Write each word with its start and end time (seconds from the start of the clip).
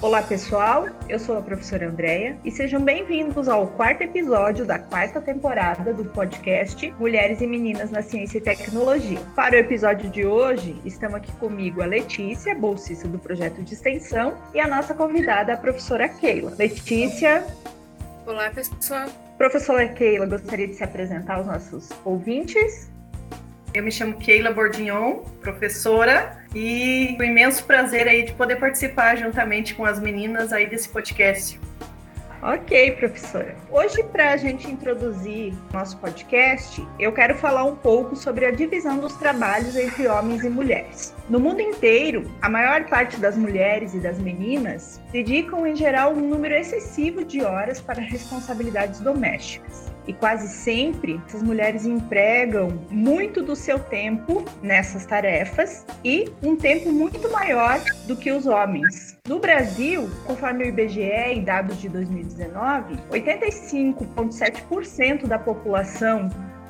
Olá 0.00 0.22
pessoal, 0.22 0.86
eu 1.08 1.18
sou 1.18 1.36
a 1.36 1.42
professora 1.42 1.88
Andréia 1.88 2.38
e 2.44 2.52
sejam 2.52 2.80
bem-vindos 2.80 3.48
ao 3.48 3.66
quarto 3.66 4.02
episódio 4.02 4.64
da 4.64 4.78
quarta 4.78 5.20
temporada 5.20 5.92
do 5.92 6.04
podcast 6.04 6.94
Mulheres 7.00 7.40
e 7.40 7.48
Meninas 7.48 7.90
na 7.90 8.00
Ciência 8.00 8.38
e 8.38 8.40
Tecnologia. 8.40 9.18
Para 9.34 9.56
o 9.56 9.58
episódio 9.58 10.08
de 10.08 10.24
hoje, 10.24 10.80
estamos 10.84 11.16
aqui 11.16 11.32
comigo 11.32 11.82
a 11.82 11.86
Letícia, 11.86 12.54
bolsista 12.54 13.08
do 13.08 13.18
projeto 13.18 13.60
de 13.60 13.74
extensão, 13.74 14.38
e 14.54 14.60
a 14.60 14.68
nossa 14.68 14.94
convidada, 14.94 15.54
a 15.54 15.56
professora 15.56 16.08
Keila. 16.08 16.54
Letícia. 16.56 17.44
Olá 18.24 18.50
pessoal. 18.50 19.08
Professora 19.36 19.88
Keila, 19.88 20.26
gostaria 20.26 20.68
de 20.68 20.74
se 20.74 20.84
apresentar 20.84 21.38
aos 21.38 21.46
nossos 21.46 21.88
ouvintes? 22.04 22.88
Eu 23.74 23.82
me 23.82 23.92
chamo 23.92 24.16
Keila 24.16 24.50
Bordignon, 24.50 25.24
professora, 25.40 26.42
e 26.54 27.14
um 27.20 27.22
imenso 27.22 27.64
prazer 27.64 28.08
aí 28.08 28.24
de 28.24 28.32
poder 28.32 28.56
participar 28.56 29.16
juntamente 29.16 29.74
com 29.74 29.84
as 29.84 30.00
meninas 30.00 30.52
aí 30.52 30.66
desse 30.66 30.88
podcast. 30.88 31.60
Ok, 32.40 32.92
professora. 32.92 33.54
Hoje, 33.68 34.02
para 34.04 34.32
a 34.32 34.36
gente 34.36 34.70
introduzir 34.70 35.52
nosso 35.72 35.98
podcast, 35.98 36.86
eu 36.98 37.12
quero 37.12 37.34
falar 37.34 37.64
um 37.64 37.74
pouco 37.74 38.16
sobre 38.16 38.46
a 38.46 38.50
divisão 38.52 38.98
dos 38.98 39.14
trabalhos 39.16 39.76
entre 39.76 40.06
homens 40.06 40.44
e 40.44 40.48
mulheres. 40.48 41.14
No 41.28 41.40
mundo 41.40 41.60
inteiro, 41.60 42.30
a 42.40 42.48
maior 42.48 42.84
parte 42.84 43.18
das 43.18 43.36
mulheres 43.36 43.92
e 43.92 43.98
das 43.98 44.18
meninas 44.18 45.02
dedicam, 45.12 45.66
em 45.66 45.74
geral, 45.74 46.12
um 46.12 46.28
número 46.28 46.54
excessivo 46.54 47.24
de 47.24 47.42
horas 47.42 47.80
para 47.80 48.00
responsabilidades 48.00 49.00
domésticas. 49.00 49.92
E 50.06 50.12
quase 50.12 50.48
sempre 50.48 51.20
essas 51.26 51.42
mulheres 51.42 51.84
empregam 51.84 52.80
muito 52.90 53.42
do 53.42 53.54
seu 53.54 53.78
tempo 53.78 54.42
nessas 54.62 55.04
tarefas 55.04 55.84
e 56.04 56.30
um 56.42 56.56
tempo 56.56 56.90
muito 56.90 57.30
maior 57.30 57.78
do 58.06 58.16
que 58.16 58.32
os 58.32 58.46
homens. 58.46 59.18
No 59.26 59.38
Brasil, 59.38 60.10
conforme 60.26 60.64
o 60.64 60.68
IBGE 60.68 61.34
e 61.34 61.40
dados 61.40 61.78
de 61.78 61.88
2019, 61.88 62.96
85,7% 63.10 65.26
da 65.26 65.38
população 65.38 66.28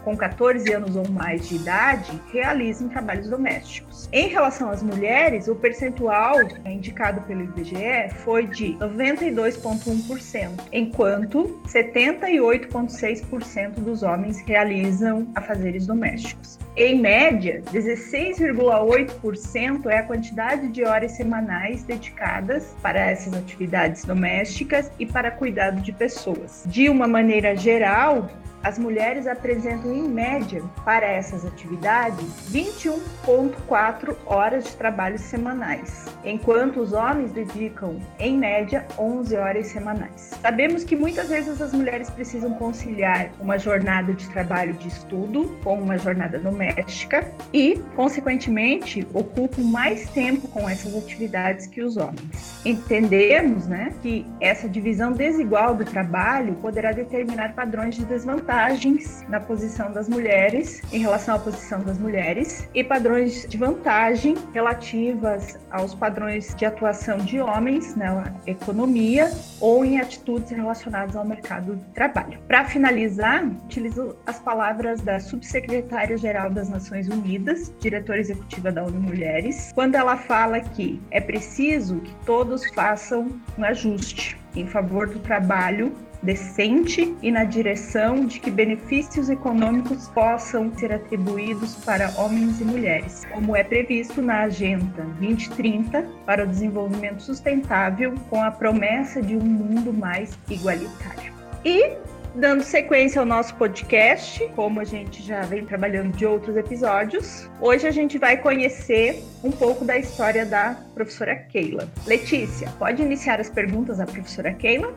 com 0.09 0.17
14 0.17 0.73
anos 0.73 0.97
ou 0.97 1.07
mais 1.11 1.47
de 1.47 1.57
idade 1.57 2.19
realizam 2.33 2.89
trabalhos 2.89 3.29
domésticos. 3.29 4.09
Em 4.11 4.29
relação 4.29 4.71
às 4.71 4.83
mulheres, 4.83 5.49
o 5.49 5.55
percentual 5.55 6.37
indicado 6.65 7.21
pelo 7.23 7.43
IBGE 7.43 8.09
foi 8.25 8.47
de 8.47 8.73
92,1%, 8.79 10.49
enquanto 10.73 11.61
78,6% 11.67 13.81
dos 13.81 14.03
homens 14.03 14.41
realizam 14.41 15.31
afazeres 15.35 15.87
domésticos. 15.87 16.59
Em 16.75 16.99
média, 16.99 17.63
16,8% 17.71 19.87
é 19.89 19.99
a 19.99 20.05
quantidade 20.05 20.69
de 20.69 20.85
horas 20.85 21.13
semanais 21.13 21.83
dedicadas 21.83 22.75
para 22.81 22.99
essas 22.99 23.35
atividades 23.35 24.07
domésticas 24.07 24.91
e 24.99 25.05
para 25.05 25.31
cuidado 25.31 25.83
de 25.83 25.93
pessoas. 25.93 26.65
De 26.67 26.89
uma 26.89 27.07
maneira 27.07 27.55
geral, 27.55 28.31
as 28.63 28.79
mulheres 28.79 29.27
apresentam, 29.27 29.95
em 29.95 30.09
média, 30.09 30.63
para 30.85 31.07
essas 31.07 31.45
atividades, 31.45 32.25
21,4 32.51 34.17
horas 34.27 34.65
de 34.65 34.77
trabalho 34.77 35.19
semanais, 35.19 36.07
enquanto 36.25 36.81
os 36.81 36.93
homens 36.93 37.31
dedicam, 37.33 38.01
em 38.19 38.37
média, 38.37 38.85
11 38.99 39.37
horas 39.37 39.69
semanais. 39.69 40.33
Sabemos 40.43 40.85
que 40.85 40.97
muitas 40.97 41.29
vezes 41.29 41.61
as 41.61 41.73
mulheres 41.73 42.11
precisam 42.11 42.53
conciliar 42.55 43.31
uma 43.41 43.59
jornada 43.59 44.13
de 44.13 44.29
trabalho 44.31 44.73
de 44.75 44.89
estudo 44.89 45.57
com 45.63 45.81
uma 45.81 45.97
jornada 45.97 46.39
doméstica 46.39 47.31
e, 47.53 47.81
consequentemente, 47.95 49.07
ocupam 49.15 49.63
mais 49.63 50.09
tempo 50.11 50.49
com 50.49 50.69
essas 50.69 50.97
atividades 50.97 51.67
que 51.67 51.81
os 51.81 51.97
homens. 51.97 52.61
Entendemos 52.65 53.67
né, 53.67 53.95
que 54.03 54.27
essa 54.41 54.69
divisão 54.69 55.13
desigual 55.13 55.75
do 55.75 55.85
trabalho 55.85 56.55
poderá 56.55 56.93
determinar 56.93 57.55
padrões 57.55 57.95
de 57.95 58.05
desvantagem 58.05 58.48
vantagens 58.49 59.27
na 59.29 59.39
posição 59.39 59.93
das 59.93 60.09
mulheres 60.09 60.81
em 60.91 61.01
relação 61.01 61.35
à 61.35 61.39
posição 61.39 61.83
das 61.83 61.99
mulheres 61.99 62.67
e 62.75 62.83
padrões 62.83 63.47
de 63.47 63.59
vantagem 63.59 64.37
relativas 64.55 65.59
aos 65.71 65.95
padrões 65.95 66.55
de 66.55 66.65
atuação 66.65 67.19
de 67.19 67.41
homens 67.41 67.95
na 67.95 68.33
economia 68.47 69.31
ou 69.61 69.85
em 69.85 70.01
atitudes 70.01 70.51
relacionadas 70.51 71.15
ao 71.15 71.27
mercado 71.27 71.77
de 71.77 71.85
trabalho. 71.93 72.41
Para 72.49 72.65
finalizar, 72.65 73.45
utilizo 73.45 74.17
as 74.27 74.39
palavras 74.39 75.03
da 75.03 75.21
subsecretária-geral 75.21 76.49
das 76.49 76.71
Nações 76.71 77.07
Unidas, 77.07 77.71
diretora 77.79 78.19
executiva 78.19 78.73
da 78.73 78.83
ONU 78.83 78.99
Mulheres, 78.99 79.73
quando 79.75 79.95
ela 79.95 80.17
fala 80.17 80.59
que 80.61 80.99
é 81.11 81.21
preciso 81.21 82.01
que 82.01 82.15
todos 82.25 82.67
façam 82.71 83.29
um 83.59 83.65
ajuste 83.65 84.39
em 84.57 84.67
favor 84.67 85.07
do 85.07 85.19
trabalho 85.19 85.93
decente 86.23 87.15
e 87.23 87.31
na 87.31 87.45
direção 87.45 88.27
de 88.27 88.41
que 88.41 88.51
benefícios 88.51 89.31
econômicos 89.31 90.09
possam 90.09 90.73
ser 90.77 90.93
atribuídos 90.93 91.75
para 91.77 92.13
homens 92.17 92.61
e 92.61 92.65
mulheres, 92.65 93.25
como 93.33 93.55
é 93.57 93.63
previsto 93.63 94.21
na 94.21 94.43
Agenda 94.43 95.03
2030 95.19 96.03
para 96.27 96.45
o 96.45 96.47
Desenvolvimento 96.47 97.23
Sustentável, 97.23 98.15
com 98.29 98.43
a 98.43 98.51
promessa 98.51 99.23
de 99.23 99.37
um 99.37 99.45
mundo 99.45 99.93
mais 99.93 100.39
igualitário. 100.49 101.33
E 101.65 101.97
Dando 102.35 102.63
sequência 102.63 103.19
ao 103.19 103.27
nosso 103.27 103.55
podcast, 103.57 104.47
como 104.55 104.81
a 104.81 104.85
gente 104.85 105.23
já 105.23 105.41
vem 105.41 105.65
trabalhando 105.65 106.15
de 106.17 106.25
outros 106.25 106.57
episódios, 106.57 107.51
hoje 107.61 107.87
a 107.87 107.91
gente 107.91 108.17
vai 108.19 108.37
conhecer 108.37 109.25
um 109.43 109.51
pouco 109.51 109.85
da 109.85 109.97
história 109.97 110.47
da 110.47 110.77
professora 110.95 111.35
Keila. 111.35 111.89
Letícia, 112.07 112.71
pode 112.79 113.03
iniciar 113.03 113.41
as 113.41 113.51
perguntas 113.51 113.99
à 113.99 114.07
professora 114.07 114.53
Keila? 114.53 114.95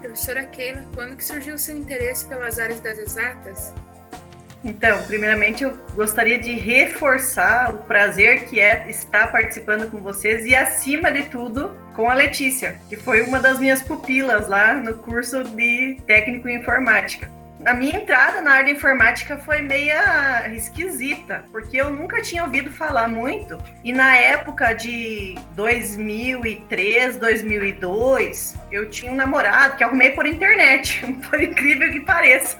Professora 0.00 0.44
Keila, 0.44 0.84
quando 0.94 1.16
que 1.16 1.24
surgiu 1.24 1.54
o 1.54 1.58
seu 1.58 1.76
interesse 1.76 2.26
pelas 2.26 2.58
áreas 2.58 2.80
das 2.80 2.98
exatas? 2.98 3.72
Então, 4.64 5.00
primeiramente 5.04 5.62
eu 5.62 5.76
gostaria 5.94 6.38
de 6.38 6.52
reforçar 6.52 7.74
o 7.74 7.78
prazer 7.78 8.46
que 8.46 8.58
é 8.58 8.88
estar 8.90 9.30
participando 9.30 9.90
com 9.90 9.98
vocês 9.98 10.44
e, 10.44 10.56
acima 10.56 11.12
de 11.12 11.24
tudo, 11.24 11.70
com 11.94 12.10
a 12.10 12.14
Letícia, 12.14 12.80
que 12.88 12.96
foi 12.96 13.22
uma 13.22 13.38
das 13.38 13.58
minhas 13.58 13.82
pupilas 13.82 14.48
lá 14.48 14.74
no 14.74 14.94
curso 14.94 15.44
de 15.44 16.00
técnico 16.06 16.48
em 16.48 16.56
informática 16.56 17.35
a 17.66 17.74
minha 17.74 17.96
entrada 17.96 18.40
na 18.40 18.52
área 18.52 18.70
informática 18.70 19.36
foi 19.36 19.60
meia 19.60 20.48
esquisita, 20.54 21.44
porque 21.50 21.76
eu 21.76 21.90
nunca 21.90 22.22
tinha 22.22 22.44
ouvido 22.44 22.70
falar 22.70 23.08
muito. 23.08 23.58
E 23.82 23.92
na 23.92 24.16
época 24.16 24.72
de 24.72 25.34
2003, 25.56 27.16
2002, 27.16 28.56
eu 28.70 28.88
tinha 28.88 29.10
um 29.10 29.16
namorado 29.16 29.76
que 29.76 29.82
arrumei 29.82 30.10
por 30.12 30.26
internet, 30.26 31.04
por 31.28 31.42
incrível 31.42 31.90
que 31.90 32.00
pareça. 32.00 32.56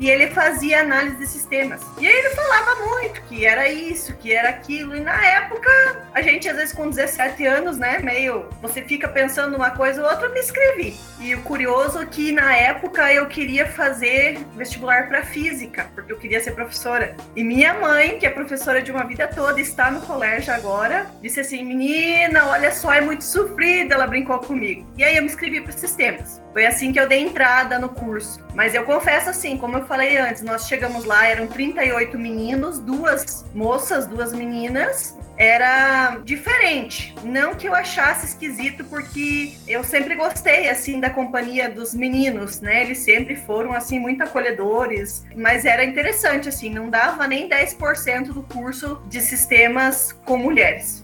E 0.00 0.08
ele 0.08 0.28
fazia 0.28 0.80
análise 0.80 1.16
de 1.18 1.26
sistemas. 1.26 1.82
E 1.98 2.08
aí 2.08 2.12
ele 2.12 2.30
falava 2.30 2.86
muito 2.86 3.22
que 3.22 3.44
era 3.44 3.68
isso, 3.68 4.16
que 4.16 4.32
era 4.32 4.48
aquilo. 4.48 4.96
E 4.96 5.00
na 5.00 5.24
época, 5.24 5.70
a 6.14 6.22
gente 6.22 6.48
às 6.48 6.56
vezes 6.56 6.72
com 6.72 6.88
17 6.88 7.46
anos, 7.46 7.76
né, 7.76 7.98
meio, 7.98 8.48
você 8.62 8.80
fica 8.80 9.06
pensando 9.06 9.54
uma 9.54 9.70
coisa 9.70 10.02
ou 10.02 10.08
outra, 10.08 10.26
eu 10.26 10.32
me 10.32 10.40
inscrevi. 10.40 10.96
E 11.20 11.34
o 11.34 11.42
curioso 11.42 12.00
é 12.00 12.06
que 12.06 12.32
na 12.32 12.56
época 12.56 13.12
eu 13.12 13.26
queria 13.26 13.66
fazer 13.66 14.38
vestibular 14.56 15.06
para 15.06 15.22
física, 15.22 15.90
porque 15.94 16.10
eu 16.10 16.18
queria 16.18 16.40
ser 16.40 16.52
professora. 16.52 17.14
E 17.36 17.44
minha 17.44 17.74
mãe, 17.74 18.18
que 18.18 18.24
é 18.24 18.30
professora 18.30 18.80
de 18.80 18.90
uma 18.90 19.04
vida 19.04 19.28
toda, 19.28 19.60
está 19.60 19.90
no 19.90 20.00
colégio 20.00 20.54
agora, 20.54 21.06
disse 21.20 21.40
assim: 21.40 21.62
"Menina, 21.62 22.46
olha 22.46 22.72
só, 22.72 22.94
é 22.94 23.02
muito 23.02 23.22
sofrida", 23.22 23.94
ela 23.94 24.06
brincou 24.06 24.38
comigo. 24.38 24.90
E 24.96 25.04
aí 25.04 25.16
eu 25.16 25.22
me 25.22 25.28
inscrevi 25.28 25.60
para 25.60 25.72
sistemas. 25.72 26.40
Foi 26.52 26.66
assim 26.66 26.92
que 26.92 26.98
eu 26.98 27.08
dei 27.08 27.20
entrada 27.20 27.78
no 27.78 27.88
curso. 27.88 28.40
Mas 28.54 28.74
eu 28.74 28.84
confesso 28.84 29.30
assim, 29.30 29.56
como 29.56 29.78
eu 29.78 29.86
falei 29.86 30.16
antes, 30.16 30.42
nós 30.42 30.66
chegamos 30.66 31.04
lá, 31.04 31.26
eram 31.26 31.46
38 31.46 32.18
meninos, 32.18 32.78
duas 32.78 33.44
moças, 33.54 34.06
duas 34.06 34.32
meninas. 34.32 35.16
Era 35.36 36.18
diferente. 36.22 37.14
Não 37.24 37.54
que 37.54 37.66
eu 37.66 37.74
achasse 37.74 38.26
esquisito, 38.26 38.84
porque 38.84 39.54
eu 39.66 39.82
sempre 39.82 40.14
gostei, 40.14 40.68
assim, 40.68 41.00
da 41.00 41.08
companhia 41.08 41.70
dos 41.70 41.94
meninos, 41.94 42.60
né? 42.60 42.82
Eles 42.82 42.98
sempre 42.98 43.36
foram, 43.36 43.72
assim, 43.72 43.98
muito 43.98 44.22
acolhedores. 44.22 45.24
Mas 45.34 45.64
era 45.64 45.82
interessante, 45.82 46.50
assim, 46.50 46.68
não 46.68 46.90
dava 46.90 47.26
nem 47.26 47.48
10% 47.48 48.34
do 48.34 48.42
curso 48.42 49.00
de 49.06 49.22
sistemas 49.22 50.12
com 50.26 50.36
mulheres. 50.36 50.99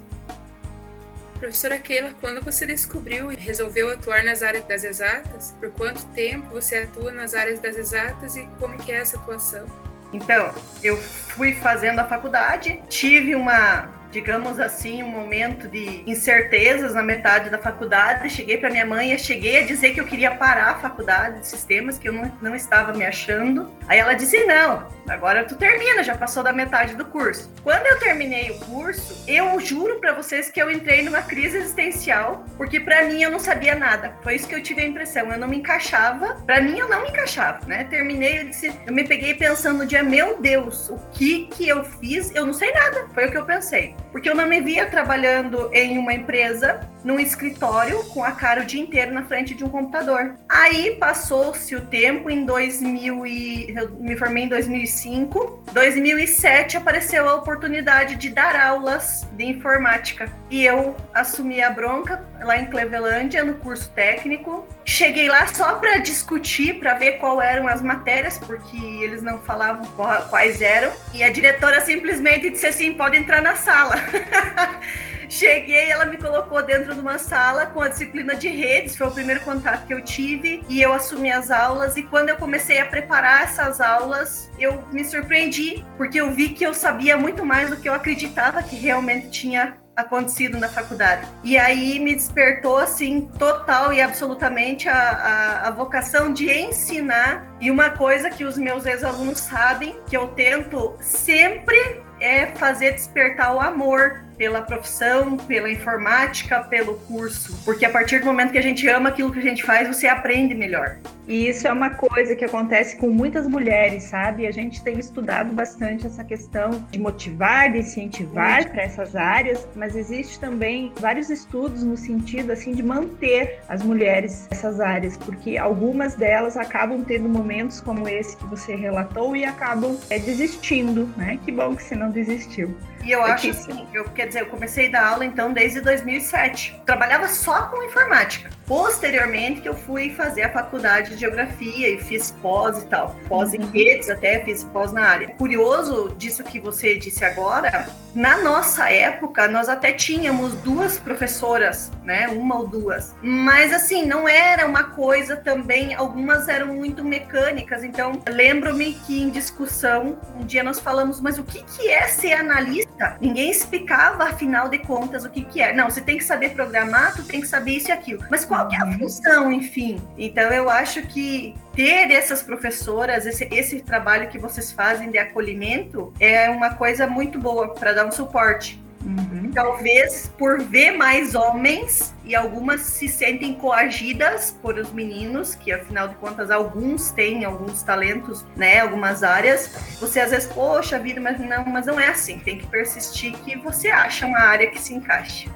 Professora 1.38 1.78
Keila, 1.78 2.14
quando 2.20 2.42
você 2.42 2.64
descobriu 2.66 3.30
e 3.30 3.36
resolveu 3.36 3.90
atuar 3.90 4.24
nas 4.24 4.42
áreas 4.42 4.64
das 4.64 4.84
exatas, 4.84 5.54
por 5.60 5.70
quanto 5.70 6.04
tempo 6.06 6.48
você 6.48 6.78
atua 6.78 7.12
nas 7.12 7.34
áreas 7.34 7.60
das 7.60 7.76
exatas 7.76 8.36
e 8.36 8.48
como 8.58 8.76
que 8.78 8.90
é 8.90 8.96
essa 8.96 9.18
atuação? 9.18 9.66
Então, 10.12 10.54
eu 10.82 10.96
fui 10.96 11.54
fazendo 11.56 11.98
a 11.98 12.04
faculdade, 12.04 12.80
tive 12.88 13.34
uma 13.34 13.95
digamos 14.16 14.58
assim, 14.58 15.02
um 15.02 15.10
momento 15.10 15.68
de 15.68 16.02
incertezas 16.10 16.94
na 16.94 17.02
metade 17.02 17.50
da 17.50 17.58
faculdade. 17.58 18.30
Cheguei 18.30 18.56
para 18.56 18.70
minha 18.70 18.86
mãe, 18.86 19.16
cheguei 19.18 19.58
a 19.58 19.66
dizer 19.66 19.92
que 19.92 20.00
eu 20.00 20.06
queria 20.06 20.34
parar 20.34 20.70
a 20.70 20.74
faculdade 20.76 21.40
de 21.40 21.46
sistemas, 21.46 21.98
que 21.98 22.08
eu 22.08 22.14
não, 22.14 22.32
não 22.40 22.56
estava 22.56 22.94
me 22.94 23.04
achando. 23.04 23.70
Aí 23.86 23.98
ela 23.98 24.14
disse: 24.14 24.42
Não, 24.46 24.88
agora 25.06 25.44
tu 25.44 25.54
termina, 25.54 26.02
já 26.02 26.16
passou 26.16 26.42
da 26.42 26.50
metade 26.50 26.94
do 26.94 27.04
curso. 27.04 27.52
Quando 27.62 27.84
eu 27.84 27.98
terminei 27.98 28.52
o 28.52 28.58
curso, 28.60 29.22
eu 29.28 29.60
juro 29.60 30.00
para 30.00 30.14
vocês 30.14 30.50
que 30.50 30.62
eu 30.62 30.70
entrei 30.70 31.02
numa 31.02 31.20
crise 31.20 31.58
existencial, 31.58 32.42
porque 32.56 32.80
para 32.80 33.04
mim 33.04 33.22
eu 33.22 33.30
não 33.30 33.38
sabia 33.38 33.74
nada. 33.74 34.16
Foi 34.22 34.34
isso 34.34 34.48
que 34.48 34.54
eu 34.54 34.62
tive 34.62 34.80
a 34.80 34.86
impressão. 34.86 35.30
Eu 35.30 35.38
não 35.38 35.48
me 35.48 35.58
encaixava. 35.58 36.36
Para 36.46 36.62
mim 36.62 36.78
eu 36.78 36.88
não 36.88 37.02
me 37.02 37.10
encaixava, 37.10 37.66
né? 37.66 37.84
Terminei, 37.84 38.40
eu 38.40 38.44
disse, 38.48 38.72
eu 38.86 38.94
me 38.94 39.06
peguei 39.06 39.34
pensando 39.34 39.80
no 39.80 39.86
dia, 39.86 40.02
meu 40.02 40.40
Deus, 40.40 40.88
o 40.88 40.96
que 41.12 41.48
que 41.48 41.68
eu 41.68 41.84
fiz? 41.84 42.34
Eu 42.34 42.46
não 42.46 42.54
sei 42.54 42.72
nada. 42.72 43.08
Foi 43.12 43.26
o 43.26 43.30
que 43.30 43.36
eu 43.36 43.44
pensei. 43.44 43.94
Porque 44.16 44.30
eu 44.30 44.34
não 44.34 44.46
me 44.46 44.62
via 44.62 44.86
trabalhando 44.86 45.68
em 45.74 45.98
uma 45.98 46.14
empresa, 46.14 46.80
num 47.04 47.20
escritório, 47.20 48.02
com 48.04 48.24
a 48.24 48.32
cara 48.32 48.62
o 48.62 48.64
dia 48.64 48.80
inteiro 48.80 49.12
na 49.12 49.22
frente 49.24 49.54
de 49.54 49.62
um 49.62 49.68
computador. 49.68 50.36
Aí 50.48 50.96
passou-se 50.98 51.76
o 51.76 51.82
tempo 51.82 52.30
em 52.30 52.46
2000 52.46 53.26
e 53.26 53.74
eu 53.76 53.90
me 54.00 54.16
formei 54.16 54.44
em 54.44 54.48
2005. 54.48 55.64
2007 55.70 56.78
apareceu 56.78 57.28
a 57.28 57.34
oportunidade 57.34 58.16
de 58.16 58.30
dar 58.30 58.56
aulas 58.56 59.28
de 59.32 59.44
informática. 59.44 60.32
E 60.48 60.64
eu 60.64 60.96
assumi 61.12 61.62
a 61.62 61.68
bronca 61.68 62.24
lá 62.40 62.56
em 62.56 62.64
Clevelândia, 62.66 63.44
no 63.44 63.56
curso 63.56 63.90
técnico. 63.90 64.66
Cheguei 64.82 65.28
lá 65.28 65.46
só 65.48 65.74
para 65.74 65.98
discutir, 65.98 66.78
para 66.78 66.94
ver 66.94 67.18
qual 67.18 67.42
eram 67.42 67.68
as 67.68 67.82
matérias, 67.82 68.38
porque 68.38 68.78
eles 68.78 69.20
não 69.20 69.40
falavam 69.40 69.84
quais 70.30 70.62
eram. 70.62 70.90
E 71.12 71.22
a 71.22 71.28
diretora 71.28 71.82
simplesmente 71.82 72.48
disse 72.48 72.66
assim: 72.66 72.94
pode 72.94 73.18
entrar 73.18 73.42
na 73.42 73.56
sala. 73.56 74.05
Cheguei, 75.28 75.90
ela 75.90 76.06
me 76.06 76.16
colocou 76.16 76.62
dentro 76.62 76.94
de 76.94 77.00
uma 77.00 77.18
sala 77.18 77.66
com 77.66 77.80
a 77.80 77.88
disciplina 77.88 78.34
de 78.34 78.48
redes, 78.48 78.96
foi 78.96 79.08
o 79.08 79.10
primeiro 79.10 79.40
contato 79.40 79.86
que 79.86 79.92
eu 79.92 80.02
tive, 80.02 80.62
e 80.68 80.80
eu 80.80 80.92
assumi 80.92 81.30
as 81.30 81.50
aulas. 81.50 81.96
E 81.96 82.02
quando 82.02 82.28
eu 82.28 82.36
comecei 82.36 82.78
a 82.78 82.86
preparar 82.86 83.42
essas 83.42 83.80
aulas, 83.80 84.50
eu 84.58 84.82
me 84.92 85.04
surpreendi, 85.04 85.84
porque 85.96 86.20
eu 86.20 86.30
vi 86.30 86.50
que 86.50 86.64
eu 86.64 86.72
sabia 86.72 87.16
muito 87.16 87.44
mais 87.44 87.70
do 87.70 87.76
que 87.76 87.88
eu 87.88 87.94
acreditava 87.94 88.62
que 88.62 88.76
realmente 88.76 89.28
tinha 89.30 89.76
acontecido 89.96 90.58
na 90.58 90.68
faculdade. 90.68 91.26
E 91.42 91.56
aí 91.56 91.98
me 91.98 92.14
despertou, 92.14 92.76
assim, 92.76 93.22
total 93.38 93.92
e 93.92 94.02
absolutamente 94.02 94.88
a, 94.88 94.94
a, 94.94 95.68
a 95.68 95.70
vocação 95.70 96.32
de 96.32 96.50
ensinar. 96.52 97.56
E 97.60 97.70
uma 97.70 97.90
coisa 97.90 98.28
que 98.28 98.44
os 98.44 98.58
meus 98.58 98.84
ex-alunos 98.84 99.40
sabem, 99.40 99.98
que 100.06 100.16
eu 100.16 100.28
tento 100.28 100.94
sempre 101.00 102.04
é 102.20 102.46
fazer 102.56 102.92
despertar 102.92 103.54
o 103.54 103.60
amor 103.60 104.25
pela 104.36 104.62
profissão, 104.62 105.36
pela 105.36 105.70
informática, 105.70 106.60
pelo 106.64 106.94
curso. 107.00 107.58
Porque 107.64 107.84
a 107.84 107.90
partir 107.90 108.20
do 108.20 108.26
momento 108.26 108.52
que 108.52 108.58
a 108.58 108.62
gente 108.62 108.86
ama 108.88 109.08
aquilo 109.08 109.32
que 109.32 109.38
a 109.38 109.42
gente 109.42 109.62
faz, 109.62 109.88
você 109.88 110.06
aprende 110.06 110.54
melhor. 110.54 110.98
E 111.28 111.48
isso 111.48 111.66
é 111.66 111.72
uma 111.72 111.90
coisa 111.90 112.36
que 112.36 112.44
acontece 112.44 112.96
com 112.96 113.08
muitas 113.08 113.48
mulheres, 113.48 114.04
sabe? 114.04 114.46
A 114.46 114.52
gente 114.52 114.82
tem 114.82 114.98
estudado 114.98 115.52
bastante 115.52 116.06
essa 116.06 116.22
questão 116.22 116.86
de 116.90 117.00
motivar, 117.00 117.72
de 117.72 117.78
incentivar 117.78 118.70
para 118.70 118.82
essas 118.82 119.16
áreas, 119.16 119.66
mas 119.74 119.96
existe 119.96 120.38
também 120.38 120.92
vários 121.00 121.28
estudos 121.28 121.82
no 121.82 121.96
sentido 121.96 122.52
assim 122.52 122.72
de 122.72 122.82
manter 122.82 123.60
as 123.68 123.82
mulheres 123.82 124.46
nessas 124.50 124.78
áreas, 124.78 125.16
porque 125.16 125.58
algumas 125.58 126.14
delas 126.14 126.56
acabam 126.56 127.02
tendo 127.02 127.28
momentos 127.28 127.80
como 127.80 128.08
esse 128.08 128.36
que 128.36 128.46
você 128.46 128.76
relatou 128.76 129.34
e 129.34 129.44
acabam 129.44 129.98
é, 130.08 130.20
desistindo, 130.20 131.12
né? 131.16 131.40
Que 131.44 131.50
bom 131.50 131.74
que 131.74 131.82
você 131.82 131.96
não 131.96 132.10
desistiu. 132.10 132.76
E 133.04 133.12
eu 133.12 133.22
acho 133.22 133.50
assim, 133.50 133.86
eu, 133.94 134.04
quer 134.26 134.28
dizer, 134.28 134.40
eu 134.40 134.46
comecei 134.46 134.88
a 134.88 134.90
dar 134.90 135.06
aula 135.06 135.24
então 135.24 135.52
desde 135.52 135.80
2007. 135.80 136.82
Trabalhava 136.84 137.28
só 137.28 137.66
com 137.66 137.82
informática. 137.84 138.50
Posteriormente 138.66 139.60
que 139.60 139.68
eu 139.68 139.74
fui 139.74 140.10
fazer 140.10 140.42
a 140.42 140.52
faculdade 140.52 141.10
de 141.10 141.16
geografia 141.16 141.88
e 141.88 141.98
fiz 141.98 142.32
pós 142.42 142.82
e 142.82 142.86
tal. 142.86 143.14
Pós 143.28 143.54
em 143.54 143.60
uhum. 143.60 143.70
redes 143.70 144.10
até, 144.10 144.40
fiz 144.40 144.64
pós 144.64 144.92
na 144.92 145.02
área. 145.02 145.28
Curioso 145.34 146.14
disso 146.18 146.42
que 146.42 146.58
você 146.58 146.98
disse 146.98 147.24
agora, 147.24 147.88
na 148.14 148.38
nossa 148.38 148.90
época 148.90 149.46
nós 149.46 149.68
até 149.68 149.92
tínhamos 149.92 150.54
duas 150.54 150.98
professoras, 150.98 151.92
né? 152.02 152.26
Uma 152.28 152.58
ou 152.58 152.66
duas. 152.66 153.14
Mas 153.22 153.72
assim, 153.72 154.04
não 154.04 154.28
era 154.28 154.66
uma 154.66 154.84
coisa 154.84 155.36
também, 155.36 155.94
algumas 155.94 156.48
eram 156.48 156.74
muito 156.74 157.04
mecânicas. 157.04 157.84
Então, 157.84 158.20
lembro-me 158.28 158.94
que 158.94 159.22
em 159.22 159.30
discussão, 159.30 160.18
um 160.34 160.44
dia 160.44 160.64
nós 160.64 160.80
falamos, 160.80 161.20
mas 161.20 161.38
o 161.38 161.44
que, 161.44 161.62
que 161.62 161.88
é 161.88 162.08
ser 162.08 162.32
analista? 162.32 163.16
Ninguém 163.20 163.50
explicava, 163.50 164.24
afinal 164.24 164.68
de 164.68 164.78
contas, 164.78 165.24
o 165.24 165.30
que, 165.30 165.44
que 165.44 165.60
é. 165.60 165.72
Não, 165.72 165.90
você 165.90 166.00
tem 166.00 166.16
que 166.16 166.24
saber 166.24 166.50
programar, 166.50 167.14
tu 167.14 167.22
tem 167.22 167.40
que 167.40 167.46
saber 167.46 167.72
isso 167.72 167.88
e 167.88 167.92
aquilo. 167.92 168.24
Mas 168.30 168.44
qual 168.56 168.68
que 168.68 168.76
é 168.76 168.80
a 168.80 168.84
uhum. 168.84 168.98
função, 168.98 169.52
enfim. 169.52 170.00
Então 170.16 170.44
eu 170.50 170.70
acho 170.70 171.02
que 171.02 171.54
ter 171.74 172.10
essas 172.10 172.42
professoras, 172.42 173.26
esse, 173.26 173.46
esse 173.50 173.80
trabalho 173.80 174.28
que 174.28 174.38
vocês 174.38 174.72
fazem 174.72 175.10
de 175.10 175.18
acolhimento 175.18 176.12
é 176.18 176.48
uma 176.48 176.74
coisa 176.74 177.06
muito 177.06 177.38
boa 177.38 177.74
para 177.74 177.92
dar 177.92 178.06
um 178.06 178.10
suporte. 178.12 178.82
Uhum. 179.04 179.52
Talvez 179.54 180.32
por 180.36 180.60
ver 180.60 180.90
mais 180.90 181.36
homens 181.36 182.12
e 182.24 182.34
algumas 182.34 182.80
se 182.80 183.08
sentem 183.08 183.54
coagidas 183.54 184.56
por 184.60 184.76
os 184.76 184.90
meninos, 184.90 185.54
que 185.54 185.70
afinal 185.70 186.08
de 186.08 186.16
contas 186.16 186.50
alguns 186.50 187.12
têm 187.12 187.44
alguns 187.44 187.84
talentos, 187.84 188.44
né, 188.56 188.80
algumas 188.80 189.22
áreas. 189.22 189.70
Você 190.00 190.18
às 190.18 190.32
vezes, 190.32 190.48
poxa 190.52 190.98
vida, 190.98 191.20
mas 191.20 191.38
não, 191.38 191.64
mas 191.66 191.86
não 191.86 192.00
é 192.00 192.08
assim. 192.08 192.40
Tem 192.40 192.58
que 192.58 192.66
persistir 192.66 193.32
que 193.44 193.56
você 193.56 193.88
acha 193.88 194.26
uma 194.26 194.40
área 194.40 194.68
que 194.68 194.80
se 194.80 194.92
encaixe. 194.92 195.48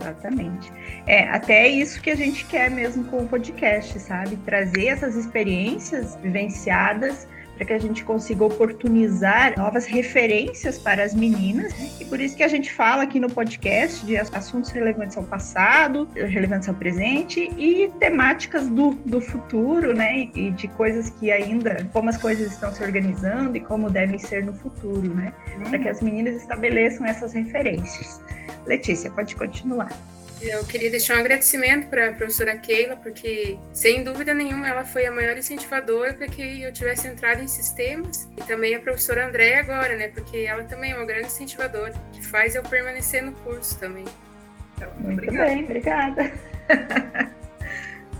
Exatamente. 0.00 0.72
É, 1.06 1.28
até 1.28 1.68
isso 1.68 2.00
que 2.00 2.10
a 2.10 2.16
gente 2.16 2.46
quer 2.46 2.70
mesmo 2.70 3.04
com 3.04 3.18
o 3.18 3.28
podcast, 3.28 3.98
sabe? 4.00 4.36
Trazer 4.38 4.86
essas 4.86 5.14
experiências 5.14 6.16
vivenciadas 6.16 7.28
para 7.60 7.66
que 7.66 7.72
a 7.74 7.78
gente 7.78 8.04
consiga 8.04 8.42
oportunizar 8.42 9.52
novas 9.54 9.84
referências 9.84 10.78
para 10.78 11.04
as 11.04 11.14
meninas. 11.14 11.70
Né? 11.78 11.90
E 12.00 12.04
por 12.06 12.18
isso 12.18 12.34
que 12.34 12.42
a 12.42 12.48
gente 12.48 12.72
fala 12.72 13.02
aqui 13.02 13.20
no 13.20 13.28
podcast 13.28 14.06
de 14.06 14.16
assuntos 14.16 14.70
relevantes 14.70 15.14
ao 15.18 15.24
passado, 15.24 16.08
relevantes 16.14 16.70
ao 16.70 16.74
presente 16.74 17.50
e 17.58 17.90
temáticas 18.00 18.66
do, 18.66 18.92
do 19.04 19.20
futuro, 19.20 19.92
né? 19.92 20.30
E 20.34 20.50
de 20.52 20.68
coisas 20.68 21.10
que 21.10 21.30
ainda, 21.30 21.86
como 21.92 22.08
as 22.08 22.16
coisas 22.16 22.50
estão 22.50 22.72
se 22.72 22.82
organizando 22.82 23.54
e 23.54 23.60
como 23.60 23.90
devem 23.90 24.18
ser 24.18 24.42
no 24.42 24.54
futuro, 24.54 25.14
né? 25.14 25.30
Para 25.68 25.78
que 25.78 25.88
as 25.90 26.00
meninas 26.00 26.36
estabeleçam 26.36 27.04
essas 27.04 27.34
referências. 27.34 28.22
Letícia, 28.64 29.10
pode 29.10 29.36
continuar. 29.36 29.90
Eu 30.42 30.64
queria 30.64 30.90
deixar 30.90 31.16
um 31.16 31.20
agradecimento 31.20 31.88
para 31.88 32.08
a 32.08 32.12
professora 32.12 32.56
Keila, 32.56 32.96
porque, 32.96 33.58
sem 33.72 34.02
dúvida 34.02 34.32
nenhuma, 34.32 34.68
ela 34.68 34.84
foi 34.84 35.04
a 35.04 35.12
maior 35.12 35.36
incentivadora 35.36 36.14
para 36.14 36.26
que 36.26 36.62
eu 36.62 36.72
tivesse 36.72 37.06
entrado 37.06 37.42
em 37.42 37.48
sistemas. 37.48 38.28
E 38.38 38.42
também 38.44 38.74
a 38.74 38.80
professora 38.80 39.26
André 39.26 39.58
agora, 39.58 39.96
né? 39.96 40.08
Porque 40.08 40.38
ela 40.38 40.64
também 40.64 40.92
é 40.92 40.96
uma 40.96 41.04
grande 41.04 41.26
incentivadora, 41.26 41.92
que 42.12 42.24
faz 42.26 42.54
eu 42.54 42.62
permanecer 42.62 43.22
no 43.22 43.32
curso 43.32 43.78
também. 43.78 44.04
Então, 44.76 44.90
muito 44.98 45.18
obrigada. 45.18 45.50
bem, 45.50 45.64
obrigada. 45.64 46.32